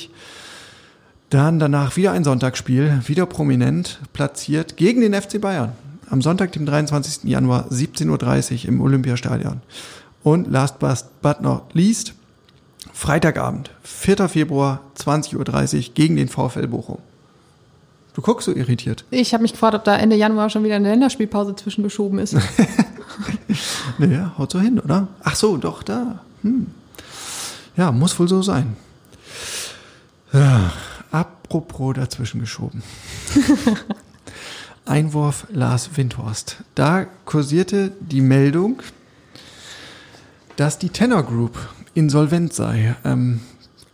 Dann 1.32 1.58
danach 1.58 1.96
wieder 1.98 2.12
ein 2.12 2.24
Sonntagsspiel, 2.24 3.02
wieder 3.08 3.26
prominent 3.26 4.00
platziert 4.14 4.78
gegen 4.78 5.02
den 5.02 5.14
FC 5.14 5.42
Bayern. 5.42 5.72
Am 6.10 6.22
Sonntag, 6.22 6.52
dem 6.52 6.68
23. 6.68 7.24
Januar 7.24 7.72
17.30 7.72 8.64
Uhr 8.64 8.70
im 8.70 8.82
Olympiastadion. 8.82 9.62
Und 10.26 10.52
last 10.52 10.80
but 10.80 11.42
not 11.42 11.76
least, 11.76 12.16
Freitagabend, 12.92 13.70
4. 13.84 14.28
Februar, 14.28 14.82
20.30 14.98 15.36
Uhr 15.76 15.94
gegen 15.94 16.16
den 16.16 16.30
VfL 16.30 16.66
Bochum. 16.68 16.98
Du 18.16 18.24
guckst 18.24 18.48
so 18.48 18.52
irritiert. 18.52 19.06
Ich 19.12 19.36
habe 19.36 19.44
mich 19.44 19.52
gefragt, 19.52 19.76
ob 19.76 19.84
da 19.84 19.96
Ende 19.96 20.16
Januar 20.16 20.50
schon 20.50 20.64
wieder 20.64 20.78
eine 20.78 20.90
Länderspielpause 20.90 21.56
zwischengeschoben 21.56 22.18
ist. 22.18 22.36
naja, 24.00 24.34
haut 24.40 24.52
so 24.52 24.60
hin, 24.60 24.80
oder? 24.80 25.10
Ach 25.24 25.36
so, 25.36 25.58
doch, 25.58 25.84
da. 25.84 26.22
Hm. 26.42 26.72
Ja, 27.78 27.92
muss 27.92 28.18
wohl 28.18 28.28
so 28.28 28.42
sein. 28.42 28.76
Ja, 30.34 30.74
apropos 31.12 31.94
dazwischen 31.94 32.40
geschoben. 32.40 32.82
Einwurf 34.86 35.46
Lars 35.52 35.92
Windhorst. 35.96 36.64
Da 36.74 37.06
kursierte 37.26 37.92
die 38.00 38.22
Meldung, 38.22 38.82
dass 40.56 40.78
die 40.78 40.90
Tenor 40.90 41.24
Group 41.24 41.58
insolvent 41.94 42.54
sei. 42.54 42.96
Ähm, 43.04 43.42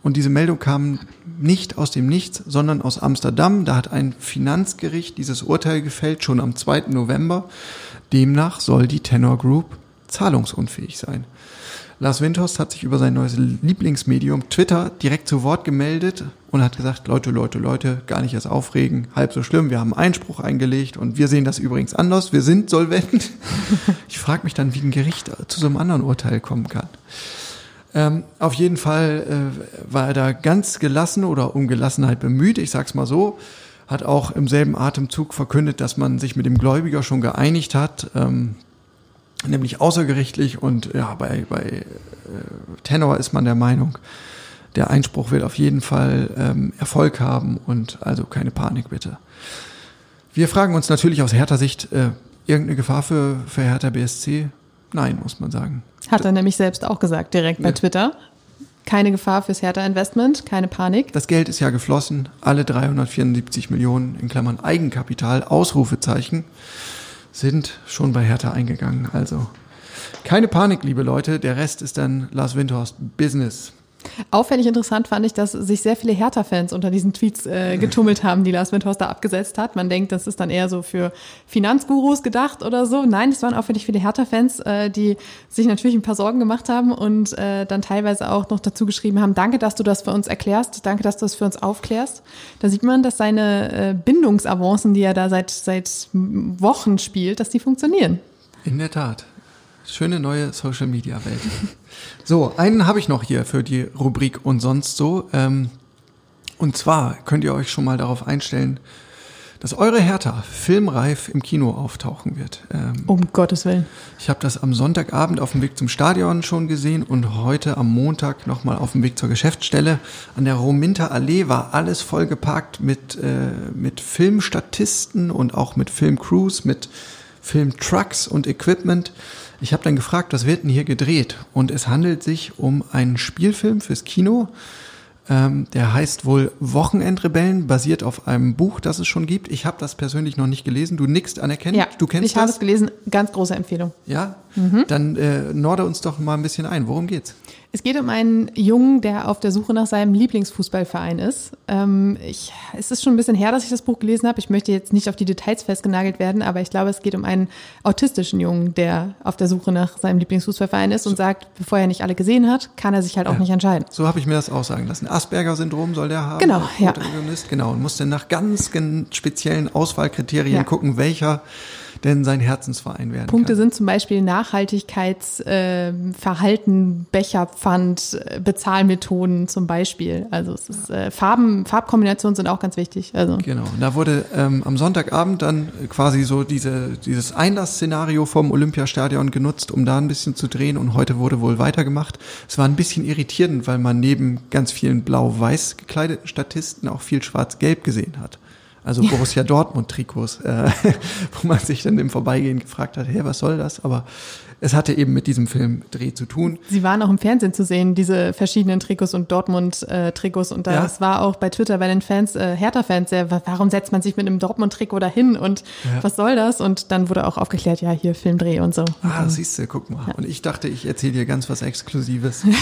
und 0.02 0.16
diese 0.16 0.30
Meldung 0.30 0.58
kam 0.58 0.98
nicht 1.38 1.78
aus 1.78 1.90
dem 1.92 2.08
Nichts, 2.08 2.42
sondern 2.46 2.82
aus 2.82 2.98
Amsterdam. 2.98 3.64
Da 3.64 3.76
hat 3.76 3.92
ein 3.92 4.14
Finanzgericht 4.18 5.16
dieses 5.18 5.42
Urteil 5.42 5.82
gefällt, 5.82 6.24
schon 6.24 6.40
am 6.40 6.56
2. 6.56 6.84
November. 6.88 7.48
Demnach 8.12 8.60
soll 8.60 8.86
die 8.86 9.00
Tenor 9.00 9.38
Group 9.38 9.66
zahlungsunfähig 10.08 10.98
sein. 10.98 11.24
Lars 12.02 12.20
Windhorst 12.20 12.58
hat 12.58 12.72
sich 12.72 12.82
über 12.82 12.98
sein 12.98 13.14
neues 13.14 13.36
Lieblingsmedium 13.36 14.48
Twitter 14.48 14.90
direkt 15.00 15.28
zu 15.28 15.44
Wort 15.44 15.64
gemeldet 15.64 16.24
und 16.50 16.60
hat 16.60 16.76
gesagt, 16.76 17.06
Leute, 17.06 17.30
Leute, 17.30 17.60
Leute, 17.60 18.02
gar 18.08 18.22
nicht 18.22 18.34
erst 18.34 18.48
aufregen, 18.48 19.06
halb 19.14 19.32
so 19.32 19.44
schlimm, 19.44 19.70
wir 19.70 19.78
haben 19.78 19.94
Einspruch 19.94 20.40
eingelegt 20.40 20.96
und 20.96 21.16
wir 21.16 21.28
sehen 21.28 21.44
das 21.44 21.60
übrigens 21.60 21.94
anders, 21.94 22.32
wir 22.32 22.42
sind 22.42 22.70
solvent. 22.70 23.30
Ich 24.08 24.18
frage 24.18 24.42
mich 24.42 24.52
dann, 24.52 24.74
wie 24.74 24.80
ein 24.80 24.90
Gericht 24.90 25.30
zu 25.46 25.60
so 25.60 25.66
einem 25.66 25.76
anderen 25.76 26.02
Urteil 26.02 26.40
kommen 26.40 26.66
kann. 26.68 26.88
Ähm, 27.94 28.24
auf 28.40 28.54
jeden 28.54 28.76
Fall 28.76 29.52
äh, 29.54 29.92
war 29.92 30.08
er 30.08 30.12
da 30.12 30.32
ganz 30.32 30.80
gelassen 30.80 31.22
oder 31.22 31.54
um 31.54 31.68
Gelassenheit 31.68 32.18
bemüht, 32.18 32.58
ich 32.58 32.72
sag's 32.72 32.94
mal 32.94 33.06
so, 33.06 33.38
hat 33.86 34.02
auch 34.02 34.32
im 34.32 34.48
selben 34.48 34.76
Atemzug 34.76 35.34
verkündet, 35.34 35.80
dass 35.80 35.98
man 35.98 36.18
sich 36.18 36.34
mit 36.34 36.46
dem 36.46 36.58
Gläubiger 36.58 37.04
schon 37.04 37.20
geeinigt 37.20 37.76
hat. 37.76 38.10
Ähm, 38.16 38.56
nämlich 39.46 39.80
außergerichtlich 39.80 40.62
und 40.62 40.90
ja, 40.94 41.14
bei, 41.14 41.46
bei 41.48 41.60
äh, 41.62 41.84
Tenor 42.82 43.18
ist 43.18 43.32
man 43.32 43.44
der 43.44 43.54
Meinung, 43.54 43.98
der 44.76 44.90
Einspruch 44.90 45.30
wird 45.30 45.42
auf 45.42 45.56
jeden 45.58 45.80
Fall 45.80 46.30
ähm, 46.36 46.72
Erfolg 46.78 47.20
haben 47.20 47.58
und 47.66 47.98
also 48.00 48.24
keine 48.24 48.50
Panik 48.50 48.90
bitte. 48.90 49.18
Wir 50.34 50.48
fragen 50.48 50.74
uns 50.74 50.88
natürlich 50.88 51.22
aus 51.22 51.32
härter 51.32 51.58
Sicht, 51.58 51.92
äh, 51.92 52.10
irgendeine 52.46 52.76
Gefahr 52.76 53.02
für, 53.02 53.36
für 53.46 53.62
Hertha 53.62 53.90
BSC? 53.90 54.48
Nein, 54.92 55.18
muss 55.22 55.40
man 55.40 55.50
sagen. 55.50 55.82
Hat 56.10 56.24
er 56.24 56.32
nämlich 56.32 56.56
selbst 56.56 56.84
auch 56.84 56.98
gesagt, 56.98 57.34
direkt 57.34 57.62
bei 57.62 57.68
ja. 57.68 57.74
Twitter. 57.74 58.12
Keine 58.84 59.12
Gefahr 59.12 59.42
fürs 59.42 59.62
Hertha 59.62 59.84
Investment, 59.86 60.44
keine 60.44 60.68
Panik. 60.68 61.12
Das 61.12 61.28
Geld 61.28 61.48
ist 61.48 61.60
ja 61.60 61.70
geflossen, 61.70 62.28
alle 62.40 62.64
374 62.64 63.70
Millionen 63.70 64.18
in 64.18 64.28
Klammern 64.28 64.58
Eigenkapital, 64.58 65.44
Ausrufezeichen 65.44 66.44
sind 67.32 67.80
schon 67.86 68.12
bei 68.12 68.22
Hertha 68.22 68.52
eingegangen. 68.52 69.08
Also 69.12 69.46
keine 70.24 70.46
Panik, 70.46 70.84
liebe 70.84 71.02
Leute. 71.02 71.40
Der 71.40 71.56
Rest 71.56 71.82
ist 71.82 71.98
dann 71.98 72.28
Lars 72.30 72.54
Windhorst 72.54 72.96
Business. 73.16 73.72
Auffällig 74.30 74.66
interessant 74.66 75.08
fand 75.08 75.26
ich, 75.26 75.34
dass 75.34 75.52
sich 75.52 75.82
sehr 75.82 75.96
viele 75.96 76.12
Hertha-Fans 76.12 76.72
unter 76.72 76.90
diesen 76.90 77.12
Tweets 77.12 77.46
äh, 77.46 77.76
getummelt 77.78 78.24
haben, 78.24 78.44
die 78.44 78.50
Lars 78.50 78.72
Windhorst 78.72 79.00
da 79.00 79.08
abgesetzt 79.08 79.58
hat. 79.58 79.76
Man 79.76 79.88
denkt, 79.88 80.12
das 80.12 80.26
ist 80.26 80.40
dann 80.40 80.50
eher 80.50 80.68
so 80.68 80.82
für 80.82 81.12
Finanzgurus 81.46 82.22
gedacht 82.22 82.62
oder 82.62 82.86
so. 82.86 83.04
Nein, 83.04 83.30
es 83.30 83.42
waren 83.42 83.54
auffällig 83.54 83.86
viele 83.86 83.98
Hertha-Fans, 83.98 84.60
äh, 84.60 84.90
die 84.90 85.16
sich 85.48 85.66
natürlich 85.66 85.96
ein 85.96 86.02
paar 86.02 86.14
Sorgen 86.14 86.38
gemacht 86.38 86.68
haben 86.68 86.92
und 86.92 87.36
äh, 87.38 87.66
dann 87.66 87.82
teilweise 87.82 88.30
auch 88.30 88.48
noch 88.50 88.60
dazu 88.60 88.86
geschrieben 88.86 89.20
haben, 89.20 89.34
danke, 89.34 89.58
dass 89.58 89.74
du 89.74 89.82
das 89.82 90.02
für 90.02 90.12
uns 90.12 90.26
erklärst, 90.26 90.84
danke, 90.86 91.02
dass 91.02 91.16
du 91.16 91.24
das 91.24 91.34
für 91.34 91.44
uns 91.44 91.62
aufklärst. 91.62 92.22
Da 92.60 92.68
sieht 92.68 92.82
man, 92.82 93.02
dass 93.02 93.16
seine 93.16 93.90
äh, 93.90 93.94
Bindungsavancen, 93.94 94.94
die 94.94 95.02
er 95.02 95.14
da 95.14 95.28
seit, 95.28 95.50
seit 95.50 96.08
Wochen 96.12 96.98
spielt, 96.98 97.40
dass 97.40 97.50
die 97.50 97.58
funktionieren. 97.58 98.20
In 98.64 98.78
der 98.78 98.90
Tat. 98.90 99.24
Schöne 99.84 100.20
neue 100.20 100.52
Social 100.52 100.86
Media 100.86 101.24
Welt. 101.24 101.40
so, 102.24 102.54
einen 102.56 102.86
habe 102.86 102.98
ich 102.98 103.08
noch 103.08 103.22
hier 103.22 103.44
für 103.44 103.62
die 103.62 103.82
Rubrik 103.82 104.40
und 104.44 104.60
sonst 104.60 104.96
so. 104.96 105.28
Ähm, 105.32 105.70
und 106.58 106.76
zwar 106.76 107.18
könnt 107.24 107.44
ihr 107.44 107.54
euch 107.54 107.70
schon 107.70 107.84
mal 107.84 107.96
darauf 107.96 108.26
einstellen, 108.26 108.78
dass 109.62 109.74
eure 109.74 110.00
Hertha 110.00 110.42
filmreif 110.42 111.28
im 111.28 111.40
Kino 111.40 111.70
auftauchen 111.70 112.36
wird. 112.36 112.64
Ähm, 112.74 113.04
um 113.06 113.32
Gottes 113.32 113.64
Willen. 113.64 113.86
Ich 114.18 114.28
habe 114.28 114.40
das 114.40 114.60
am 114.60 114.74
Sonntagabend 114.74 115.38
auf 115.38 115.52
dem 115.52 115.62
Weg 115.62 115.78
zum 115.78 115.88
Stadion 115.88 116.42
schon 116.42 116.66
gesehen 116.66 117.04
und 117.04 117.36
heute 117.36 117.76
am 117.76 117.88
Montag 117.88 118.48
nochmal 118.48 118.76
auf 118.78 118.90
dem 118.90 119.04
Weg 119.04 119.16
zur 119.16 119.28
Geschäftsstelle. 119.28 120.00
An 120.36 120.46
der 120.46 120.54
Rominter 120.54 121.12
Allee 121.12 121.46
war 121.46 121.74
alles 121.74 122.00
vollgeparkt 122.00 122.80
mit, 122.80 123.16
äh, 123.22 123.52
mit 123.72 124.00
Filmstatisten 124.00 125.30
und 125.30 125.54
auch 125.54 125.76
mit 125.76 125.90
Filmcrews, 125.90 126.64
mit 126.64 126.88
Filmtrucks 127.40 128.26
und 128.26 128.48
Equipment. 128.48 129.12
Ich 129.62 129.72
habe 129.72 129.84
dann 129.84 129.94
gefragt, 129.94 130.32
was 130.32 130.44
wird 130.44 130.64
denn 130.64 130.70
hier 130.70 130.82
gedreht? 130.82 131.36
Und 131.52 131.70
es 131.70 131.86
handelt 131.86 132.24
sich 132.24 132.58
um 132.58 132.82
einen 132.90 133.16
Spielfilm 133.16 133.80
fürs 133.80 134.02
Kino. 134.02 134.48
Ähm, 135.30 135.68
der 135.72 135.94
heißt 135.94 136.24
wohl 136.24 136.50
Wochenendrebellen, 136.58 137.68
basiert 137.68 138.02
auf 138.02 138.26
einem 138.26 138.56
Buch, 138.56 138.80
das 138.80 138.98
es 138.98 139.06
schon 139.06 139.24
gibt. 139.24 139.52
Ich 139.52 139.64
habe 139.64 139.76
das 139.78 139.94
persönlich 139.94 140.36
noch 140.36 140.48
nicht 140.48 140.64
gelesen. 140.64 140.96
Du 140.96 141.06
nickst 141.06 141.38
anerkennend. 141.38 141.78
Ja, 141.78 141.86
du 141.96 142.08
kennst 142.08 142.28
ich 142.28 142.36
habe 142.36 142.50
es 142.50 142.58
gelesen. 142.58 142.90
Ganz 143.08 143.30
große 143.30 143.54
Empfehlung. 143.54 143.92
Ja, 144.04 144.34
mhm. 144.56 144.84
dann 144.88 145.14
äh, 145.14 145.54
norde 145.54 145.84
uns 145.84 146.00
doch 146.00 146.18
mal 146.18 146.34
ein 146.34 146.42
bisschen 146.42 146.66
ein. 146.66 146.88
Worum 146.88 147.06
geht's? 147.06 147.36
Es 147.74 147.82
geht 147.82 147.98
um 147.98 148.10
einen 148.10 148.50
Jungen, 148.54 149.00
der 149.00 149.30
auf 149.30 149.40
der 149.40 149.50
Suche 149.50 149.72
nach 149.72 149.86
seinem 149.86 150.12
Lieblingsfußballverein 150.12 151.18
ist. 151.18 151.52
Ähm, 151.68 152.18
ich, 152.22 152.52
es 152.76 152.90
ist 152.90 153.02
schon 153.02 153.14
ein 153.14 153.16
bisschen 153.16 153.34
her, 153.34 153.50
dass 153.50 153.64
ich 153.64 153.70
das 153.70 153.80
Buch 153.80 153.98
gelesen 153.98 154.28
habe. 154.28 154.38
Ich 154.40 154.50
möchte 154.50 154.70
jetzt 154.72 154.92
nicht 154.92 155.08
auf 155.08 155.16
die 155.16 155.24
Details 155.24 155.62
festgenagelt 155.62 156.18
werden, 156.18 156.42
aber 156.42 156.60
ich 156.60 156.68
glaube, 156.68 156.90
es 156.90 157.00
geht 157.00 157.14
um 157.14 157.24
einen 157.24 157.48
autistischen 157.82 158.40
Jungen, 158.40 158.74
der 158.74 159.14
auf 159.24 159.38
der 159.38 159.48
Suche 159.48 159.72
nach 159.72 159.96
seinem 159.96 160.18
Lieblingsfußballverein 160.18 160.92
ist 160.92 161.06
und 161.06 161.16
sagt, 161.16 161.46
bevor 161.54 161.78
er 161.78 161.86
nicht 161.86 162.02
alle 162.02 162.14
gesehen 162.14 162.50
hat, 162.50 162.76
kann 162.76 162.92
er 162.92 163.02
sich 163.02 163.16
halt 163.16 163.26
auch 163.26 163.38
nicht 163.38 163.50
entscheiden. 163.50 163.86
So 163.88 164.06
habe 164.06 164.18
ich 164.18 164.26
mir 164.26 164.34
das 164.34 164.50
auch 164.50 164.64
sagen 164.64 164.86
lassen. 164.86 165.08
Asperger-Syndrom 165.08 165.94
soll 165.94 166.10
der 166.10 166.26
haben. 166.26 166.40
Genau, 166.40 166.68
ja. 166.78 166.92
Genau, 167.48 167.70
und 167.70 167.80
muss 167.80 167.96
dann 167.96 168.10
nach 168.10 168.28
ganz 168.28 168.70
speziellen 169.12 169.74
Auswahlkriterien 169.74 170.56
ja. 170.56 170.64
gucken, 170.64 170.98
welcher 170.98 171.40
denn 172.04 172.24
sein 172.24 172.40
Herzensverein 172.40 173.12
werden 173.12 173.28
Punkte 173.28 173.52
kann. 173.52 173.62
sind 173.62 173.74
zum 173.74 173.86
Beispiel 173.86 174.22
Nachhaltigkeitsverhalten, 174.22 177.00
äh, 177.00 177.04
Becherpfand, 177.12 178.20
äh, 178.24 178.40
Bezahlmethoden 178.40 179.48
zum 179.48 179.66
Beispiel. 179.66 180.26
Also 180.30 180.54
es 180.54 180.68
ist 180.68 180.90
äh, 180.90 181.10
Farben, 181.10 181.66
Farbkombinationen 181.66 182.34
sind 182.34 182.48
auch 182.48 182.58
ganz 182.58 182.76
wichtig. 182.76 183.12
Also. 183.14 183.38
Genau. 183.42 183.64
Da 183.78 183.94
wurde 183.94 184.24
ähm, 184.34 184.62
am 184.64 184.76
Sonntagabend 184.76 185.42
dann 185.42 185.68
quasi 185.88 186.24
so 186.24 186.44
diese, 186.44 186.90
dieses 187.04 187.32
Einlassszenario 187.32 188.26
vom 188.26 188.50
Olympiastadion 188.50 189.30
genutzt, 189.30 189.70
um 189.70 189.84
da 189.84 189.98
ein 189.98 190.08
bisschen 190.08 190.34
zu 190.34 190.48
drehen 190.48 190.76
und 190.76 190.94
heute 190.94 191.18
wurde 191.18 191.40
wohl 191.40 191.58
weitergemacht. 191.58 192.18
Es 192.48 192.58
war 192.58 192.64
ein 192.64 192.76
bisschen 192.76 193.04
irritierend, 193.04 193.66
weil 193.66 193.78
man 193.78 194.00
neben 194.00 194.40
ganz 194.50 194.72
vielen 194.72 195.02
blau-weiß 195.02 195.76
gekleideten 195.76 196.26
Statisten 196.26 196.88
auch 196.88 197.00
viel 197.00 197.22
schwarz-gelb 197.22 197.84
gesehen 197.84 198.14
hat 198.20 198.38
also 198.84 199.02
Borussia 199.02 199.44
Dortmund 199.44 199.88
Trikots, 199.88 200.40
äh, 200.40 200.70
wo 201.42 201.48
man 201.48 201.58
sich 201.58 201.82
dann 201.82 201.98
im 201.98 202.10
Vorbeigehen 202.10 202.58
gefragt 202.58 202.96
hat, 202.96 203.06
hey, 203.06 203.24
was 203.24 203.38
soll 203.38 203.56
das? 203.56 203.84
Aber 203.84 204.04
es 204.60 204.74
hatte 204.74 204.92
eben 204.92 205.12
mit 205.12 205.26
diesem 205.26 205.48
Filmdreh 205.48 206.14
zu 206.14 206.24
tun. 206.24 206.58
Sie 206.68 206.84
waren 206.84 207.02
auch 207.02 207.10
im 207.10 207.18
Fernsehen 207.18 207.52
zu 207.52 207.64
sehen, 207.64 207.96
diese 207.96 208.32
verschiedenen 208.32 208.78
Trikots 208.78 209.12
und 209.12 209.30
Dortmund-Trikots. 209.32 210.52
und 210.52 210.66
das 210.68 210.94
ja. 210.94 211.00
war 211.00 211.22
auch 211.22 211.36
bei 211.36 211.50
Twitter 211.50 211.78
bei 211.78 211.88
den 211.88 212.00
Fans, 212.00 212.36
äh, 212.36 212.56
Hertha-Fans, 212.56 213.10
sehr, 213.10 213.30
warum 213.30 213.70
setzt 213.70 213.90
man 213.90 214.02
sich 214.02 214.16
mit 214.16 214.26
einem 214.26 214.38
Dortmund-Trikot 214.38 215.00
dahin 215.00 215.36
und 215.36 215.64
ja. 215.84 216.02
was 216.02 216.14
soll 216.14 216.36
das? 216.36 216.60
Und 216.60 216.92
dann 216.92 217.08
wurde 217.08 217.26
auch 217.26 217.38
aufgeklärt, 217.38 217.80
ja, 217.80 217.90
hier 217.90 218.14
Filmdreh 218.14 218.60
und 218.60 218.72
so. 218.72 218.84
Ah, 219.02 219.28
siehst 219.28 219.58
du, 219.58 219.66
guck 219.66 219.90
mal. 219.90 220.04
Ja. 220.06 220.14
Und 220.14 220.26
ich 220.26 220.42
dachte, 220.42 220.68
ich 220.68 220.86
erzähle 220.86 221.12
dir 221.14 221.26
ganz 221.26 221.50
was 221.50 221.62
Exklusives. 221.62 222.44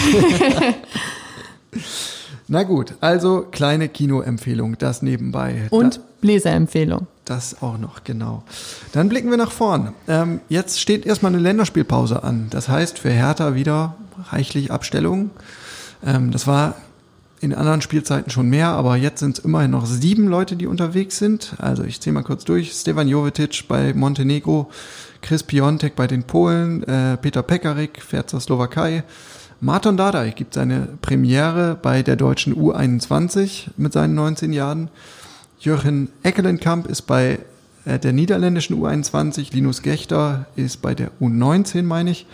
Na 2.47 2.63
gut, 2.63 2.95
also 2.99 3.45
kleine 3.49 3.87
Kinoempfehlung, 3.87 4.77
das 4.77 5.01
nebenbei. 5.01 5.67
Und 5.69 6.01
Leserempfehlung. 6.23 7.07
Das 7.25 7.61
auch 7.61 7.77
noch, 7.77 8.03
genau. 8.03 8.43
Dann 8.91 9.09
blicken 9.09 9.29
wir 9.29 9.37
nach 9.37 9.51
vorn. 9.51 9.93
Ähm, 10.07 10.41
jetzt 10.49 10.79
steht 10.79 11.05
erstmal 11.05 11.33
eine 11.33 11.41
Länderspielpause 11.41 12.23
an. 12.23 12.47
Das 12.49 12.67
heißt, 12.67 12.99
für 12.99 13.09
Hertha 13.09 13.55
wieder 13.55 13.95
reichlich 14.31 14.71
Abstellung. 14.71 15.31
Ähm, 16.05 16.31
das 16.31 16.47
war 16.47 16.75
in 17.41 17.55
anderen 17.55 17.81
Spielzeiten 17.81 18.31
schon 18.31 18.49
mehr, 18.49 18.69
aber 18.69 18.95
jetzt 18.97 19.19
sind 19.19 19.39
es 19.39 19.43
immerhin 19.43 19.71
noch 19.71 19.87
sieben 19.87 20.27
Leute, 20.27 20.55
die 20.55 20.67
unterwegs 20.67 21.17
sind. 21.17 21.55
Also 21.57 21.83
ich 21.83 21.99
zähle 21.99 22.13
mal 22.13 22.23
kurz 22.23 22.43
durch. 22.45 22.71
Stevan 22.71 23.07
Jovetic 23.07 23.67
bei 23.67 23.93
Montenegro, 23.93 24.69
Chris 25.21 25.41
Piontek 25.41 25.95
bei 25.95 26.05
den 26.05 26.23
Polen, 26.23 26.83
äh, 26.83 27.17
Peter 27.17 27.41
Pekarik 27.41 28.01
fährt 28.01 28.29
zur 28.29 28.41
Slowakei. 28.41 29.03
Martin 29.59 29.97
Dardai 29.97 30.31
gibt 30.31 30.53
seine 30.53 30.87
Premiere 31.01 31.77
bei 31.79 32.03
der 32.03 32.15
deutschen 32.15 32.55
U21 32.55 33.67
mit 33.77 33.93
seinen 33.93 34.15
19 34.15 34.53
Jahren. 34.53 34.89
Jürgen 35.61 36.09
Eckelenkamp 36.23 36.87
ist 36.87 37.03
bei 37.03 37.37
äh, 37.85 37.99
der 37.99 38.13
niederländischen 38.13 38.81
U21, 38.81 39.53
Linus 39.53 39.83
Gechter 39.83 40.47
ist 40.55 40.81
bei 40.81 40.95
der 40.95 41.11
U19, 41.21 41.83
meine 41.83 42.09
ich, 42.09 42.25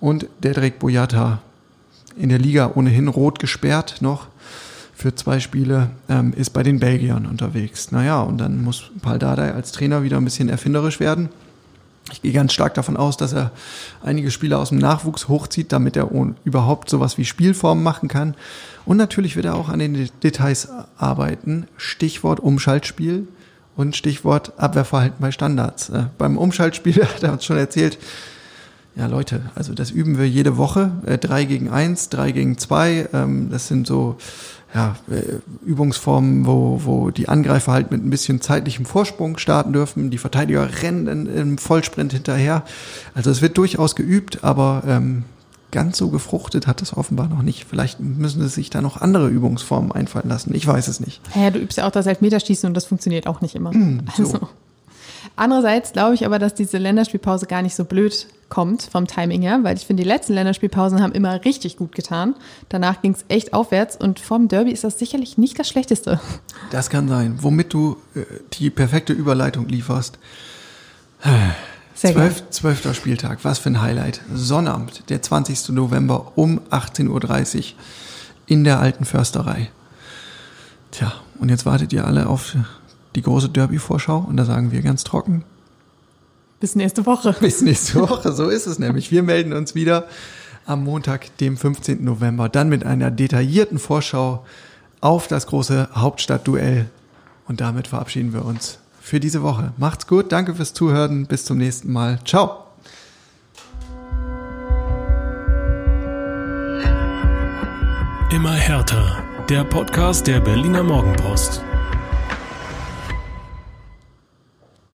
und 0.00 0.26
Dedrick 0.42 0.78
Boyata 0.78 1.42
in 2.16 2.30
der 2.30 2.38
Liga 2.38 2.72
ohnehin 2.74 3.08
rot 3.08 3.38
gesperrt 3.38 3.98
noch 4.00 4.28
für 4.94 5.14
zwei 5.14 5.40
Spiele, 5.40 5.90
ähm, 6.08 6.32
ist 6.34 6.50
bei 6.50 6.62
den 6.62 6.80
Belgiern 6.80 7.26
unterwegs. 7.26 7.92
Naja, 7.92 8.22
und 8.22 8.38
dann 8.38 8.64
muss 8.64 8.90
Paul 9.02 9.18
Dardai 9.18 9.52
als 9.52 9.72
Trainer 9.72 10.02
wieder 10.02 10.16
ein 10.16 10.24
bisschen 10.24 10.48
erfinderisch 10.48 11.00
werden. 11.00 11.28
Ich 12.12 12.22
gehe 12.22 12.32
ganz 12.32 12.52
stark 12.52 12.74
davon 12.74 12.96
aus, 12.96 13.16
dass 13.16 13.32
er 13.32 13.52
einige 14.02 14.30
Spieler 14.30 14.58
aus 14.58 14.70
dem 14.70 14.78
Nachwuchs 14.78 15.28
hochzieht, 15.28 15.72
damit 15.72 15.96
er 15.96 16.10
überhaupt 16.44 16.90
sowas 16.90 17.18
wie 17.18 17.24
Spielformen 17.24 17.84
machen 17.84 18.08
kann. 18.08 18.34
Und 18.84 18.96
natürlich 18.96 19.36
wird 19.36 19.46
er 19.46 19.54
auch 19.54 19.68
an 19.68 19.78
den 19.78 20.08
Details 20.22 20.68
arbeiten. 20.96 21.66
Stichwort 21.76 22.40
Umschaltspiel 22.40 23.28
und 23.76 23.96
Stichwort 23.96 24.58
Abwehrverhalten 24.58 25.18
bei 25.20 25.30
Standards. 25.30 25.90
Äh, 25.90 26.06
beim 26.18 26.36
Umschaltspiel 26.36 27.04
hat 27.14 27.22
er 27.22 27.32
uns 27.32 27.44
schon 27.44 27.56
erzählt, 27.56 27.98
ja 28.96 29.06
Leute, 29.06 29.42
also 29.54 29.72
das 29.72 29.90
üben 29.90 30.18
wir 30.18 30.28
jede 30.28 30.56
Woche, 30.56 30.92
äh, 31.06 31.18
drei 31.18 31.44
gegen 31.44 31.70
eins, 31.70 32.08
drei 32.08 32.32
gegen 32.32 32.58
zwei. 32.58 33.08
Ähm, 33.12 33.48
das 33.50 33.68
sind 33.68 33.86
so 33.86 34.16
ja, 34.74 34.96
äh, 35.10 35.38
Übungsformen, 35.64 36.46
wo, 36.46 36.80
wo 36.84 37.10
die 37.10 37.28
Angreifer 37.28 37.72
halt 37.72 37.90
mit 37.90 38.04
ein 38.04 38.10
bisschen 38.10 38.40
zeitlichem 38.40 38.84
Vorsprung 38.84 39.38
starten 39.38 39.72
dürfen. 39.72 40.10
Die 40.10 40.18
Verteidiger 40.18 40.82
rennen 40.82 41.26
im 41.26 41.58
Vollsprint 41.58 42.12
hinterher. 42.12 42.64
Also 43.14 43.30
es 43.30 43.42
wird 43.42 43.58
durchaus 43.58 43.96
geübt, 43.96 44.44
aber 44.44 44.82
ähm, 44.86 45.24
ganz 45.72 45.98
so 45.98 46.10
gefruchtet 46.10 46.66
hat 46.66 46.82
es 46.82 46.96
offenbar 46.96 47.28
noch 47.28 47.42
nicht. 47.42 47.66
Vielleicht 47.68 48.00
müssen 48.00 48.42
es 48.42 48.54
sich 48.54 48.70
da 48.70 48.80
noch 48.80 49.00
andere 49.00 49.28
Übungsformen 49.28 49.92
einfallen 49.92 50.28
lassen. 50.28 50.54
Ich 50.54 50.66
weiß 50.66 50.88
es 50.88 51.00
nicht. 51.00 51.20
Ja, 51.34 51.50
du 51.50 51.58
übst 51.58 51.78
ja 51.78 51.86
auch 51.86 51.92
das 51.92 52.06
Elfmeterschießen 52.06 52.66
und 52.68 52.74
das 52.74 52.84
funktioniert 52.84 53.26
auch 53.26 53.40
nicht 53.40 53.54
immer. 53.54 53.72
Mm, 53.72 54.02
so. 54.16 54.24
Also. 54.24 54.48
Andererseits 55.36 55.92
glaube 55.92 56.14
ich 56.14 56.26
aber, 56.26 56.38
dass 56.38 56.54
diese 56.54 56.78
Länderspielpause 56.78 57.46
gar 57.46 57.62
nicht 57.62 57.74
so 57.74 57.84
blöd 57.84 58.26
kommt 58.50 58.82
vom 58.82 59.06
Timing 59.06 59.42
her, 59.42 59.60
weil 59.62 59.76
ich 59.76 59.86
finde, 59.86 60.02
die 60.02 60.08
letzten 60.08 60.34
Länderspielpausen 60.34 61.00
haben 61.00 61.12
immer 61.12 61.44
richtig 61.44 61.76
gut 61.76 61.94
getan. 61.94 62.34
Danach 62.68 63.00
ging 63.00 63.12
es 63.12 63.24
echt 63.28 63.54
aufwärts 63.54 63.96
und 63.96 64.20
vom 64.20 64.48
Derby 64.48 64.72
ist 64.72 64.84
das 64.84 64.98
sicherlich 64.98 65.38
nicht 65.38 65.58
das 65.58 65.68
Schlechteste. 65.68 66.20
Das 66.70 66.90
kann 66.90 67.08
sein. 67.08 67.38
Womit 67.40 67.72
du 67.72 67.96
äh, 68.14 68.24
die 68.54 68.70
perfekte 68.70 69.12
Überleitung 69.12 69.68
lieferst. 69.68 70.18
Sehr 71.94 72.12
Zwölf, 72.12 72.48
zwölfter 72.50 72.94
Spieltag, 72.94 73.40
was 73.42 73.58
für 73.58 73.68
ein 73.68 73.82
Highlight. 73.82 74.22
Sonnabend, 74.32 75.10
der 75.10 75.20
20. 75.20 75.70
November 75.70 76.32
um 76.34 76.60
18.30 76.70 77.58
Uhr 77.58 77.64
in 78.46 78.64
der 78.64 78.80
alten 78.80 79.04
Försterei. 79.04 79.70
Tja, 80.92 81.12
und 81.38 81.50
jetzt 81.50 81.66
wartet 81.66 81.92
ihr 81.92 82.06
alle 82.06 82.26
auf 82.26 82.56
die 83.14 83.22
große 83.22 83.48
Derby-Vorschau 83.48 84.26
und 84.28 84.36
da 84.36 84.44
sagen 84.44 84.72
wir 84.72 84.82
ganz 84.82 85.04
trocken. 85.04 85.44
Bis 86.60 86.76
nächste 86.76 87.06
Woche. 87.06 87.34
Bis 87.40 87.62
nächste 87.62 88.00
Woche, 88.00 88.32
so 88.32 88.48
ist 88.48 88.66
es 88.66 88.78
nämlich. 88.78 89.10
Wir 89.10 89.22
melden 89.22 89.52
uns 89.52 89.74
wieder 89.74 90.06
am 90.66 90.84
Montag, 90.84 91.36
dem 91.38 91.56
15. 91.56 92.04
November, 92.04 92.48
dann 92.48 92.68
mit 92.68 92.84
einer 92.84 93.10
detaillierten 93.10 93.78
Vorschau 93.78 94.44
auf 95.00 95.26
das 95.26 95.46
große 95.46 95.88
Hauptstadtduell. 95.94 96.90
Und 97.48 97.60
damit 97.60 97.88
verabschieden 97.88 98.32
wir 98.32 98.44
uns 98.44 98.78
für 99.00 99.18
diese 99.18 99.42
Woche. 99.42 99.72
Macht's 99.78 100.06
gut, 100.06 100.30
danke 100.30 100.54
fürs 100.54 100.74
Zuhören, 100.74 101.26
bis 101.26 101.44
zum 101.44 101.58
nächsten 101.58 101.92
Mal. 101.92 102.20
Ciao. 102.24 102.64
Immer 108.30 108.52
härter. 108.52 109.24
Der 109.48 109.64
Podcast 109.64 110.28
der 110.28 110.38
Berliner 110.38 110.84
Morgenpost. 110.84 111.64